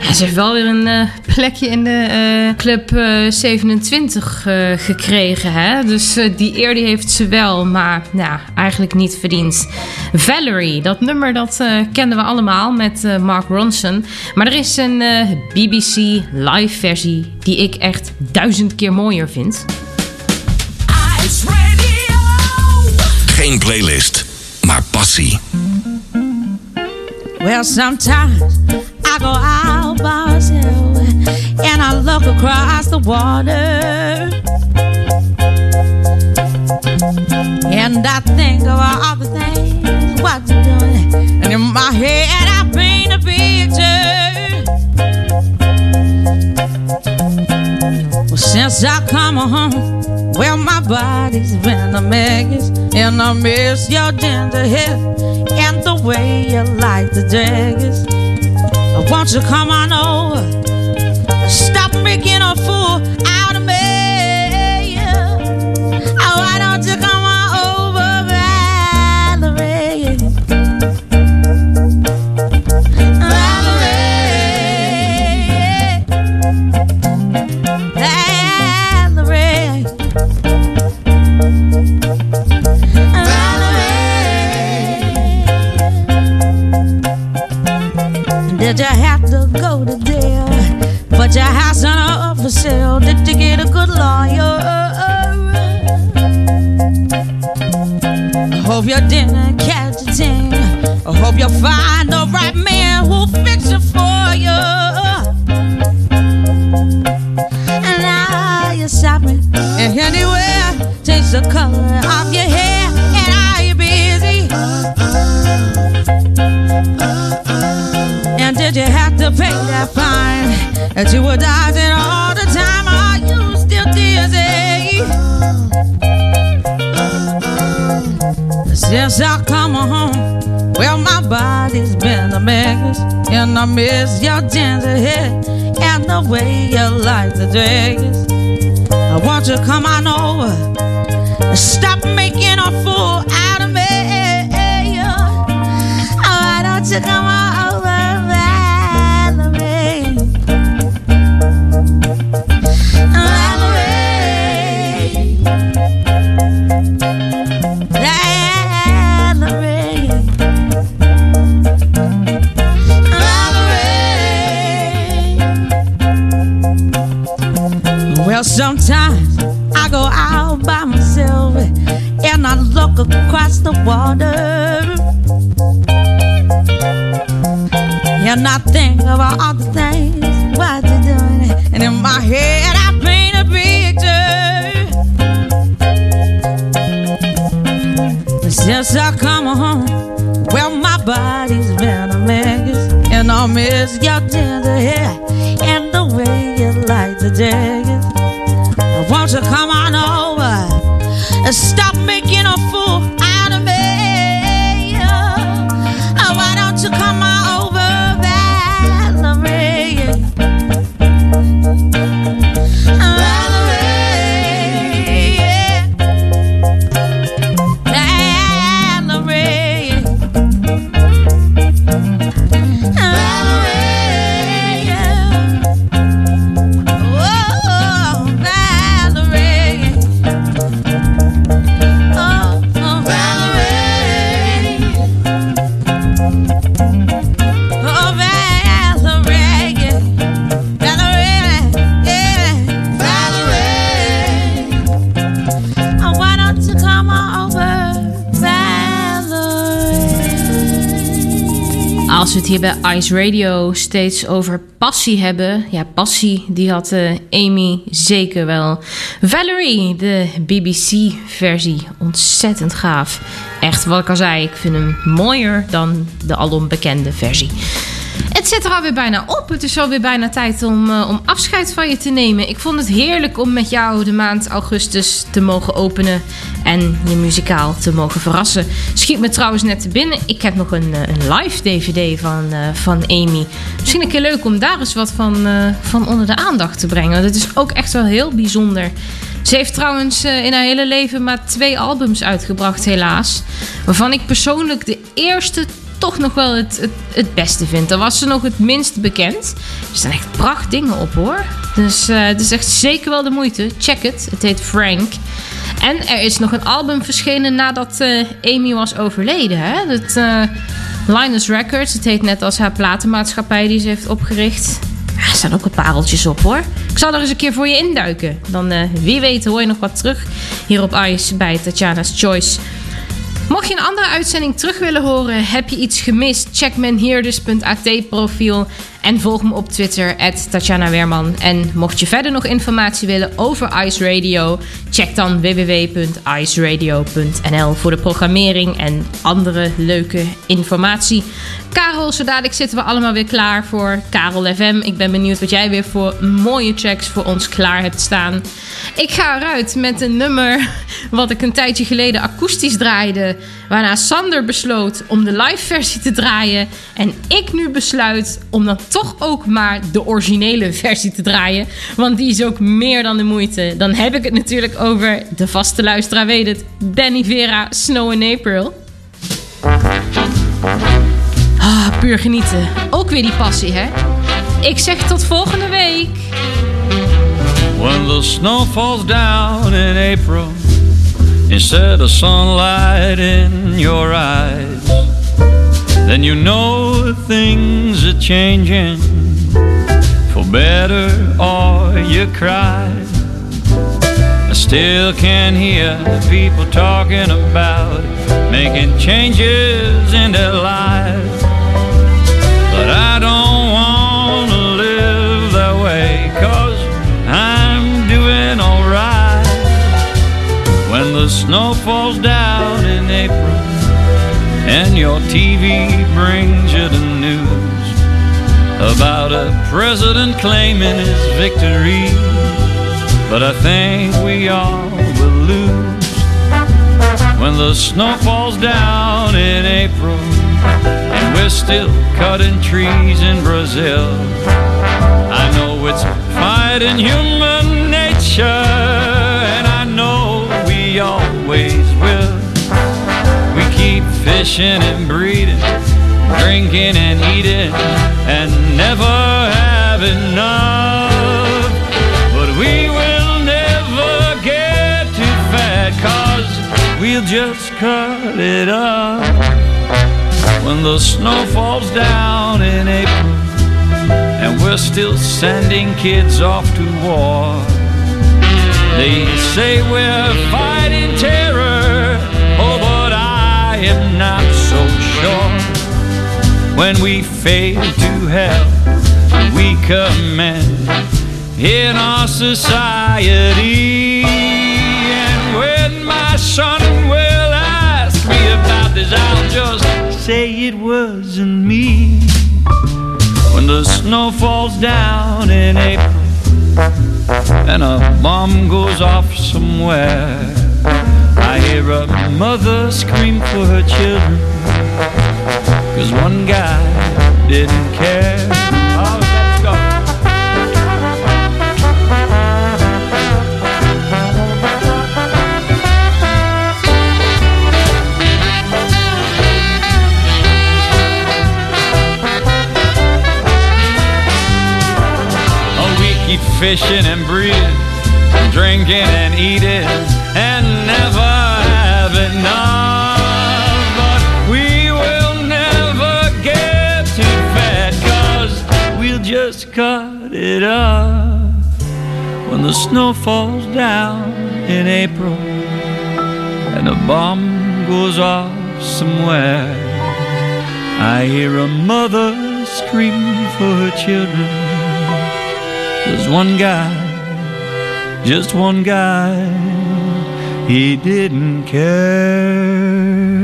Ja, 0.00 0.12
ze 0.12 0.22
heeft 0.22 0.36
wel 0.36 0.52
weer 0.52 0.66
een 0.66 0.86
eh, 0.86 1.08
plekje 1.34 1.68
in 1.68 1.84
de 1.84 1.90
eh, 1.90 2.56
Club 2.56 2.92
eh, 2.92 3.30
27 3.30 4.46
eh, 4.46 4.72
gekregen. 4.76 5.52
Hè? 5.52 5.84
Dus 5.84 6.16
eh, 6.16 6.30
die 6.36 6.58
eer 6.58 6.74
die 6.74 6.84
heeft 6.84 7.10
ze 7.10 7.28
wel, 7.28 7.66
maar 7.66 8.02
nou, 8.10 8.38
eigenlijk 8.54 8.94
niet 8.94 9.16
verdiend. 9.20 9.68
Valerie, 10.12 10.82
dat 10.82 11.00
nummer 11.00 11.32
dat 11.32 11.60
eh, 11.60 11.80
kennen 11.92 12.16
we 12.16 12.22
allemaal 12.22 12.72
met 12.72 13.04
eh, 13.04 13.16
Mark 13.18 13.48
Ronson. 13.48 14.04
Maar 14.34 14.46
er 14.46 14.52
is 14.58 14.76
een 14.76 15.02
eh, 15.02 15.28
BBC 15.48 15.96
live 16.32 16.78
versie 16.78 17.32
die 17.38 17.56
ik 17.56 17.74
echt 17.74 18.12
duizend 18.18 18.74
keer 18.74 18.92
mooier 18.92 19.28
vind. 19.28 19.64
Geen 23.26 23.58
playlist, 23.58 24.24
maar 24.66 24.82
passie. 24.90 25.38
Well, 27.38 27.64
sometimes 27.64 28.40
I 29.04 29.18
go 29.18 29.26
out 29.26 29.96
by 29.96 30.31
and 31.28 31.82
I 31.82 31.98
look 31.98 32.22
across 32.24 32.86
the 32.86 32.98
water. 32.98 33.50
And 37.72 38.06
I 38.06 38.20
think 38.20 38.62
of 38.62 38.78
all 38.78 39.16
the 39.16 39.26
things 39.26 40.20
what 40.22 40.48
you're 40.48 40.62
doing. 40.62 41.42
And 41.42 41.52
in 41.52 41.60
my 41.60 41.92
head, 41.92 42.46
I 42.48 42.70
paint 42.72 43.12
a 43.12 43.18
picture. 43.18 44.02
Well, 48.28 48.36
since 48.36 48.84
I 48.84 49.06
come 49.08 49.36
home, 49.36 50.32
well, 50.32 50.56
my 50.56 50.80
body's 50.80 51.56
been 51.56 51.94
a 51.94 52.00
mess. 52.00 52.70
And 52.94 53.20
I 53.20 53.32
miss 53.32 53.90
your 53.90 54.12
ginger 54.12 54.64
hair 54.64 54.96
and 55.52 55.82
the 55.82 56.00
way 56.04 56.46
you 56.48 56.62
like 56.62 57.10
the 57.12 57.26
daggers. 57.28 58.06
Won't 59.10 59.32
you 59.32 59.40
come 59.40 59.70
on 59.70 59.92
over? 59.92 60.81
Stop 61.52 61.92
making 62.02 62.40
a 62.40 62.56
fool 62.56 62.98
hope 98.82 99.02
you 99.02 99.08
didn't 99.08 99.58
catch 99.58 100.02
a 100.02 100.12
thing. 100.12 100.52
I 101.06 101.12
hope 101.14 101.38
you'll 101.38 101.48
find 101.60 102.08
the 102.08 102.28
right 102.32 102.54
man 102.54 103.04
who'll 103.06 103.28
fix 103.28 103.70
it 103.70 103.80
for 103.80 104.34
you. 104.34 104.58
And 107.70 108.02
now 108.02 108.72
you're 108.72 108.88
shopping 108.88 109.40
and 109.54 109.98
anywhere. 109.98 110.94
Change 111.04 111.30
the 111.30 111.48
color 111.52 111.78
of 111.78 112.34
your 112.34 112.42
hair. 112.42 112.88
And 113.18 113.32
are 113.46 113.62
you 113.62 113.74
busy? 113.76 114.48
And 118.42 118.56
did 118.56 118.74
you 118.74 118.82
have 118.82 119.16
to 119.18 119.30
pay 119.30 119.54
that 119.70 119.90
fine 119.94 120.50
that 120.94 121.12
you 121.12 121.22
were 121.22 121.36
dodging 121.36 121.92
all 121.92 122.34
the 122.34 122.46
time? 122.52 122.88
Are 122.88 123.18
you 123.18 123.56
still 123.56 123.84
dizzy? 123.94 124.41
Since 128.92 129.22
I 129.22 129.42
come 129.44 129.72
home, 129.72 130.74
well, 130.74 130.98
my 130.98 131.22
body's 131.26 131.96
been 131.96 132.30
a 132.34 132.38
mess, 132.38 133.00
and 133.30 133.58
I 133.58 133.64
miss 133.64 134.22
your 134.22 134.42
ginger 134.42 134.94
hair 134.94 135.32
and 135.80 136.04
the 136.04 136.22
way 136.28 136.66
you 136.66 136.90
like 137.02 137.32
the 137.32 137.46
dress. 137.50 138.02
I 138.92 139.16
want 139.24 139.48
you 139.48 139.56
to 139.56 139.64
come 139.64 139.86
on 139.86 140.06
over. 140.06 141.56
Stop 141.56 142.04
making 142.04 142.58
a 142.58 142.70
fool 142.84 143.24
out 143.32 143.62
of 143.62 143.72
me. 143.72 143.80
Why 146.20 146.60
don't 146.62 146.84
you 146.84 147.00
come 147.00 147.24
on 147.24 147.31
across 173.10 173.58
the 173.58 173.72
water. 173.86 174.32
And 178.24 178.46
I 178.46 178.58
think 178.58 179.00
about 179.00 179.40
all 179.40 179.54
the 179.54 179.64
things 179.72 180.24
what 180.56 180.84
you're 180.84 181.02
doing. 181.02 181.50
And 181.74 181.82
in 181.82 181.94
my 182.00 182.20
head, 182.20 182.74
I 182.76 182.88
paint 183.02 183.34
a 183.36 183.44
picture. 183.44 184.22
Since 188.50 188.94
I 188.96 189.16
come 189.16 189.46
home, 189.46 189.86
well, 190.46 190.74
my 190.76 190.98
body's 191.04 191.70
been 191.76 192.10
a 192.10 192.18
mess. 192.18 192.92
And 193.10 193.30
I 193.30 193.46
miss 193.46 193.94
your 194.02 194.20
tender 194.28 194.76
hair 194.76 195.18
and 195.62 195.92
the 195.92 196.04
way 196.16 196.56
you 196.58 196.72
like 196.86 197.18
the 197.18 197.30
jacket. 197.30 198.02
Won't 199.10 199.32
you 199.32 199.40
come 199.40 199.70
on 199.70 199.94
over 199.94 200.82
and 201.44 201.54
stop 201.54 201.94
making 201.96 202.21
Als 252.32 252.40
het 252.40 252.50
hier 252.50 252.60
bij 252.60 252.96
Ice 252.96 253.24
Radio 253.24 253.72
steeds 253.72 254.26
over 254.26 254.60
passie 254.78 255.18
hebben. 255.18 255.64
Ja, 255.70 255.84
passie, 255.94 256.44
die 256.48 256.70
had 256.70 256.92
eh, 256.92 257.10
Amy 257.30 257.80
zeker 257.90 258.46
wel. 258.46 258.78
Valerie, 259.22 259.96
de 259.96 260.26
BBC-versie. 260.40 261.86
Ontzettend 261.98 262.74
gaaf. 262.74 263.20
Echt, 263.60 263.84
wat 263.84 264.00
ik 264.00 264.08
al 264.08 264.16
zei, 264.16 264.44
ik 264.44 264.56
vind 264.56 264.74
hem 264.74 264.96
mooier 265.04 265.64
dan 265.70 266.06
de 266.26 266.36
alom 266.36 266.68
bekende 266.68 267.12
versie. 267.12 267.50
Het 268.42 268.50
zit 268.50 268.64
er 268.64 268.70
alweer 268.70 268.92
bijna 268.92 269.24
op. 269.26 269.48
Het 269.48 269.62
is 269.62 269.78
alweer 269.78 270.00
bijna 270.00 270.28
tijd 270.28 270.62
om, 270.62 270.90
eh, 270.90 271.08
om 271.08 271.20
afscheid 271.24 271.72
van 271.72 271.88
je 271.88 271.96
te 271.96 272.10
nemen. 272.10 272.48
Ik 272.48 272.58
vond 272.58 272.78
het 272.78 272.88
heerlijk 272.88 273.38
om 273.38 273.52
met 273.52 273.70
jou 273.70 274.04
de 274.04 274.12
maand 274.12 274.48
augustus 274.48 275.24
te 275.30 275.40
mogen 275.40 275.74
openen. 275.74 276.22
En 276.64 277.00
je 277.08 277.14
muzikaal 277.14 277.74
te 277.80 277.92
mogen 277.92 278.20
verrassen. 278.20 278.66
Schiet 278.94 279.20
me 279.20 279.28
trouwens 279.28 279.62
net 279.62 279.80
te 279.80 279.88
binnen. 279.88 280.18
Ik 280.26 280.42
heb 280.42 280.54
nog 280.54 280.72
een, 280.72 280.94
eh, 280.94 281.00
een 281.00 281.34
live 281.34 281.62
DVD 281.62 282.20
van, 282.20 282.46
eh, 282.50 282.58
van 282.72 283.04
Amy. 283.06 283.46
Misschien 283.80 284.02
een 284.02 284.08
keer 284.08 284.20
leuk 284.20 284.44
om 284.44 284.58
daar 284.58 284.78
eens 284.78 284.94
wat 284.94 285.12
van, 285.16 285.46
van 285.80 286.08
onder 286.08 286.26
de 286.26 286.36
aandacht 286.36 286.78
te 286.78 286.86
brengen. 286.86 287.22
Dat 287.22 287.34
is 287.34 287.56
ook 287.56 287.70
echt 287.70 287.92
wel 287.92 288.04
heel 288.04 288.30
bijzonder. 288.30 288.90
Ze 289.42 289.56
heeft 289.56 289.74
trouwens 289.74 290.24
in 290.24 290.52
haar 290.52 290.62
hele 290.62 290.86
leven 290.86 291.24
maar 291.24 291.46
twee 291.46 291.78
albums 291.78 292.22
uitgebracht, 292.22 292.84
helaas. 292.84 293.42
Waarvan 293.84 294.12
ik 294.12 294.26
persoonlijk 294.26 294.86
de 294.86 294.98
eerste 295.14 295.66
toch 296.02 296.18
nog 296.18 296.34
wel 296.34 296.54
het, 296.54 296.78
het, 296.80 296.90
het 297.14 297.34
beste 297.34 297.66
vind. 297.66 297.88
Daar 297.88 297.98
was 297.98 298.18
ze 298.18 298.26
nog 298.26 298.42
het 298.42 298.58
minst 298.58 299.00
bekend. 299.00 299.54
Er 299.90 299.96
staan 299.96 300.10
echt 300.10 300.30
pracht 300.30 300.70
dingen 300.70 300.98
op 300.98 301.12
hoor. 301.14 301.44
Dus 301.74 302.08
eh, 302.08 302.26
het 302.26 302.40
is 302.40 302.50
echt 302.50 302.66
zeker 302.66 303.10
wel 303.10 303.22
de 303.22 303.30
moeite. 303.30 303.70
Check 303.78 304.02
het. 304.02 304.28
Het 304.30 304.42
heet 304.42 304.60
Frank. 304.60 305.12
En 305.82 306.08
er 306.08 306.22
is 306.22 306.38
nog 306.38 306.52
een 306.52 306.64
album 306.64 307.04
verschenen 307.04 307.54
nadat 307.54 308.00
eh, 308.00 308.24
Amy 308.42 308.74
was 308.74 308.96
overleden. 308.96 309.58
Hè? 309.58 309.86
Het, 309.86 310.16
eh, 310.16 310.42
Linus 311.06 311.48
Records. 311.48 311.92
Het 311.92 312.04
heet 312.04 312.22
net 312.22 312.42
als 312.42 312.58
haar 312.58 312.72
platenmaatschappij 312.72 313.68
die 313.68 313.80
ze 313.80 313.88
heeft 313.88 314.06
opgericht. 314.06 314.78
Ja, 315.16 315.22
er 315.22 315.34
staan 315.34 315.52
ook 315.52 315.62
wat 315.62 315.74
pareltjes 315.74 316.26
op 316.26 316.40
hoor. 316.40 316.62
Ik 316.90 316.98
zal 316.98 317.14
er 317.14 317.20
eens 317.20 317.30
een 317.30 317.36
keer 317.36 317.52
voor 317.52 317.68
je 317.68 317.78
induiken. 317.78 318.38
Dan 318.48 318.90
wie 318.92 319.20
weet 319.20 319.44
hoor 319.44 319.60
je 319.60 319.66
nog 319.66 319.78
wat 319.78 319.96
terug 319.96 320.26
hier 320.66 320.82
op 320.82 320.98
Ice 321.06 321.34
bij 321.34 321.58
Tatjana's 321.58 322.12
Choice. 322.16 322.58
Mocht 323.48 323.68
je 323.68 323.74
een 323.74 323.84
andere 323.84 324.06
uitzending 324.06 324.58
terug 324.58 324.78
willen 324.78 325.02
horen, 325.02 325.44
heb 325.44 325.68
je 325.68 325.76
iets 325.76 326.00
gemist? 326.00 326.48
Check 326.52 326.76
menheerders.at 326.76 328.08
profiel 328.08 328.66
en 329.02 329.20
volg 329.20 329.42
me 329.42 329.54
op 329.54 329.68
Twitter, 329.68 330.16
Tatjana 330.50 330.90
Weerman. 330.90 331.34
En 331.40 331.70
mocht 331.74 332.00
je 332.00 332.06
verder 332.06 332.32
nog 332.32 332.44
informatie 332.44 333.08
willen 333.08 333.32
over 333.36 333.84
Ice 333.84 334.04
Radio, 334.04 334.58
check 334.90 335.16
dan 335.16 335.40
www.iceradio.nl 335.40 337.74
voor 337.74 337.90
de 337.90 337.96
programmering 337.96 338.78
en 338.78 339.06
andere 339.22 339.70
leuke 339.76 340.24
informatie. 340.46 341.22
Karel, 341.72 342.12
zo 342.12 342.24
dadelijk 342.24 342.54
zitten 342.54 342.78
we 342.78 342.84
allemaal 342.84 343.12
weer 343.12 343.24
klaar 343.24 343.64
voor 343.64 344.00
Karel 344.10 344.54
FM. 344.54 344.80
Ik 344.82 344.96
ben 344.96 345.10
benieuwd 345.10 345.40
wat 345.40 345.50
jij 345.50 345.70
weer 345.70 345.84
voor 345.84 346.24
mooie 346.24 346.74
tracks 346.74 347.08
voor 347.08 347.24
ons 347.24 347.48
klaar 347.48 347.82
hebt 347.82 348.00
staan. 348.00 348.42
Ik 348.96 349.10
ga 349.10 349.36
eruit 349.36 349.74
met 349.74 350.00
een 350.00 350.16
nummer 350.16 350.68
wat 351.10 351.30
ik 351.30 351.42
een 351.42 351.52
tijdje 351.52 351.84
geleden 351.84 352.20
akoestisch 352.20 352.76
draaide. 352.76 353.36
Waarna 353.68 353.96
Sander 353.96 354.44
besloot 354.44 355.02
om 355.06 355.24
de 355.24 355.32
live 355.32 355.66
versie 355.66 356.00
te 356.00 356.12
draaien. 356.12 356.68
En 356.94 357.14
ik 357.28 357.52
nu 357.52 357.68
besluit 357.68 358.40
om 358.50 358.64
dan 358.64 358.78
toch 358.92 359.14
ook 359.18 359.46
maar 359.46 359.80
de 359.92 360.06
originele 360.06 360.72
versie 360.82 361.12
te 361.12 361.22
draaien. 361.22 361.66
Want 361.96 362.16
die 362.16 362.30
is 362.30 362.44
ook 362.44 362.60
meer 362.60 363.02
dan 363.02 363.16
de 363.16 363.24
moeite. 363.24 363.74
Dan 363.78 363.94
heb 363.94 364.14
ik 364.14 364.24
het 364.24 364.32
natuurlijk 364.32 364.80
over 364.80 365.22
de 365.36 365.48
vaste 365.48 365.82
luisteraar 365.82 366.26
weet 366.26 366.46
het. 366.46 366.64
Danny 366.78 367.24
Vera, 367.24 367.66
Snow 367.70 368.12
in 368.12 368.36
April. 368.36 368.80
Ah, 371.58 371.98
puur 372.00 372.18
genieten. 372.18 372.68
Ook 372.90 373.10
weer 373.10 373.22
die 373.22 373.32
passie, 373.32 373.72
hè? 373.72 373.88
Ik 374.60 374.78
zeg 374.78 375.06
tot 375.06 375.24
volgende 375.24 375.68
week. 375.68 376.08
When 377.78 378.06
the 378.06 378.22
snow 378.22 378.66
falls 378.72 379.04
down 379.06 379.74
in 379.74 380.18
April, 380.18 380.52
instead 381.48 382.00
of 382.00 382.10
sunlight 382.10 383.18
in 383.18 383.78
your 383.78 384.12
eyes, 384.12 385.21
then 386.08 386.22
you 386.22 386.34
know 386.34 387.14
things 387.26 388.04
are 388.04 388.18
changing 388.18 388.98
for 390.32 390.44
better 390.50 391.08
or 391.40 391.98
you 391.98 392.26
cry. 392.32 392.90
I 394.50 394.52
still 394.52 395.12
can 395.12 395.54
hear 395.54 395.96
the 396.04 396.26
people 396.28 396.70
talking 396.70 397.30
about 397.30 398.02
making 398.50 398.98
changes 398.98 400.12
in 400.12 400.32
their 400.32 400.52
lives. 400.52 401.42
But 402.74 402.88
I 402.90 403.18
don't 403.26 403.64
want 403.78 404.50
to 404.50 404.62
live 404.84 405.52
that 405.52 405.74
way, 405.84 406.30
cause 406.40 406.80
I'm 407.28 408.08
doing 408.08 408.60
alright. 408.60 409.46
When 410.90 411.14
the 411.14 411.28
snow 411.28 411.74
falls 411.74 412.18
down 412.18 412.41
and 414.68 414.96
your 414.96 415.20
TV 415.20 415.88
brings 416.14 416.72
you 416.72 416.88
the 416.88 417.04
news 417.20 417.72
about 418.94 419.32
a 419.32 419.50
president 419.70 420.38
claiming 420.38 420.96
his 420.96 421.22
victory, 421.34 422.08
but 423.30 423.42
I 423.42 423.52
think 423.62 424.14
we 424.24 424.48
all 424.48 424.90
will 424.90 425.38
lose. 425.52 426.12
When 427.40 427.56
the 427.56 427.74
snow 427.74 428.16
falls 428.18 428.56
down 428.56 429.34
in 429.34 429.66
April 429.66 430.18
and 430.64 431.34
we're 431.34 431.50
still 431.50 431.88
cutting 432.16 432.60
trees 432.60 433.20
in 433.20 433.42
Brazil. 433.42 434.08
I 434.46 435.50
know 435.56 435.86
it's 435.86 436.04
fighting 436.34 436.98
human 436.98 437.90
nature, 437.90 438.42
and 438.42 439.66
I 439.66 439.84
know 439.84 440.46
we 440.66 441.00
always 441.00 441.86
will. 442.00 442.41
Fishing 444.24 444.82
and 444.82 445.08
breeding, 445.08 445.58
drinking 446.40 446.96
and 446.96 447.20
eating, 447.36 447.72
and 448.26 448.50
never 448.76 449.02
have 449.02 450.02
enough. 450.02 451.72
But 452.32 452.50
we 452.56 452.88
will 452.88 453.44
never 453.44 454.40
get 454.42 455.06
too 455.08 455.36
fat, 455.52 455.92
cause 456.00 456.50
we'll 457.00 457.24
just 457.24 457.70
cut 457.72 458.38
it 458.38 458.68
up. 458.68 459.22
When 460.64 460.82
the 460.84 460.98
snow 460.98 461.44
falls 461.46 461.90
down 461.90 462.62
in 462.62 462.86
April, 462.86 463.32
and 464.42 464.60
we're 464.62 464.76
still 464.76 465.16
sending 465.16 465.94
kids 465.94 466.40
off 466.40 466.66
to 466.76 466.84
war. 467.02 467.60
They 468.96 469.26
say 469.54 469.82
we're 469.90 470.34
fighting 470.50 471.16
terror, 471.16 471.41
am 473.84 474.16
not 474.18 474.42
so 474.54 474.86
sure. 475.18 476.76
When 476.76 477.00
we 477.00 477.22
fail 477.22 477.82
to 477.82 478.26
help, 478.26 478.68
we 479.54 479.76
commend 479.86 480.88
in 481.58 481.96
our 481.96 482.28
society. 482.28 484.22
And 484.24 485.58
when 485.58 486.04
my 486.04 486.36
son 486.36 486.80
will 487.08 487.52
ask 487.52 488.28
me 488.28 488.52
about 488.52 488.94
this, 488.94 489.12
I'll 489.12 489.48
just 489.50 490.24
say 490.24 490.50
it 490.68 490.74
wasn't 490.74 491.64
me. 491.64 492.20
When 493.54 493.66
the 493.66 493.84
snow 493.84 494.30
falls 494.30 494.76
down 494.80 495.50
in 495.50 495.76
April 495.76 496.22
and 497.68 497.82
a 497.82 498.18
bomb 498.22 498.68
goes 498.68 499.00
off 499.00 499.32
somewhere, 499.34 500.61
I 501.52 501.58
hear 501.58 501.90
a 501.90 502.06
mother 502.38 502.90
scream 502.90 503.38
for 503.38 503.66
her 503.66 503.82
children. 503.82 504.38
Cause 505.94 506.10
one 506.10 506.46
guy 506.46 506.80
didn't 507.46 507.92
care. 507.92 508.38
Oh, 508.96 509.18
let's 509.20 509.62
go. 509.62 509.74
Oh, 525.76 525.92
we 526.00 526.14
keep 526.24 526.40
fishing 526.58 527.04
and 527.04 527.26
breeding, 527.26 527.76
drinking 528.52 529.04
and 529.20 529.34
eating, 529.34 529.84
up. 540.62 541.52
When 542.50 542.62
the 542.62 542.72
snow 542.72 543.12
falls 543.12 543.64
down 543.74 544.32
in 544.68 544.86
April, 544.86 545.34
and 546.76 546.88
a 546.88 546.94
bomb 547.06 547.86
goes 547.86 548.18
off 548.18 548.82
somewhere, 548.82 549.66
I 551.00 551.24
hear 551.24 551.58
a 551.58 551.66
mother 551.66 552.64
scream 552.66 553.20
for 553.56 553.70
her 553.82 553.92
children. 554.04 554.50
There's 556.06 556.28
one 556.28 556.56
guy, 556.58 556.92
just 558.24 558.54
one 558.54 558.82
guy, 558.82 559.34
he 560.68 560.96
didn't 560.96 561.64
care. 561.64 563.41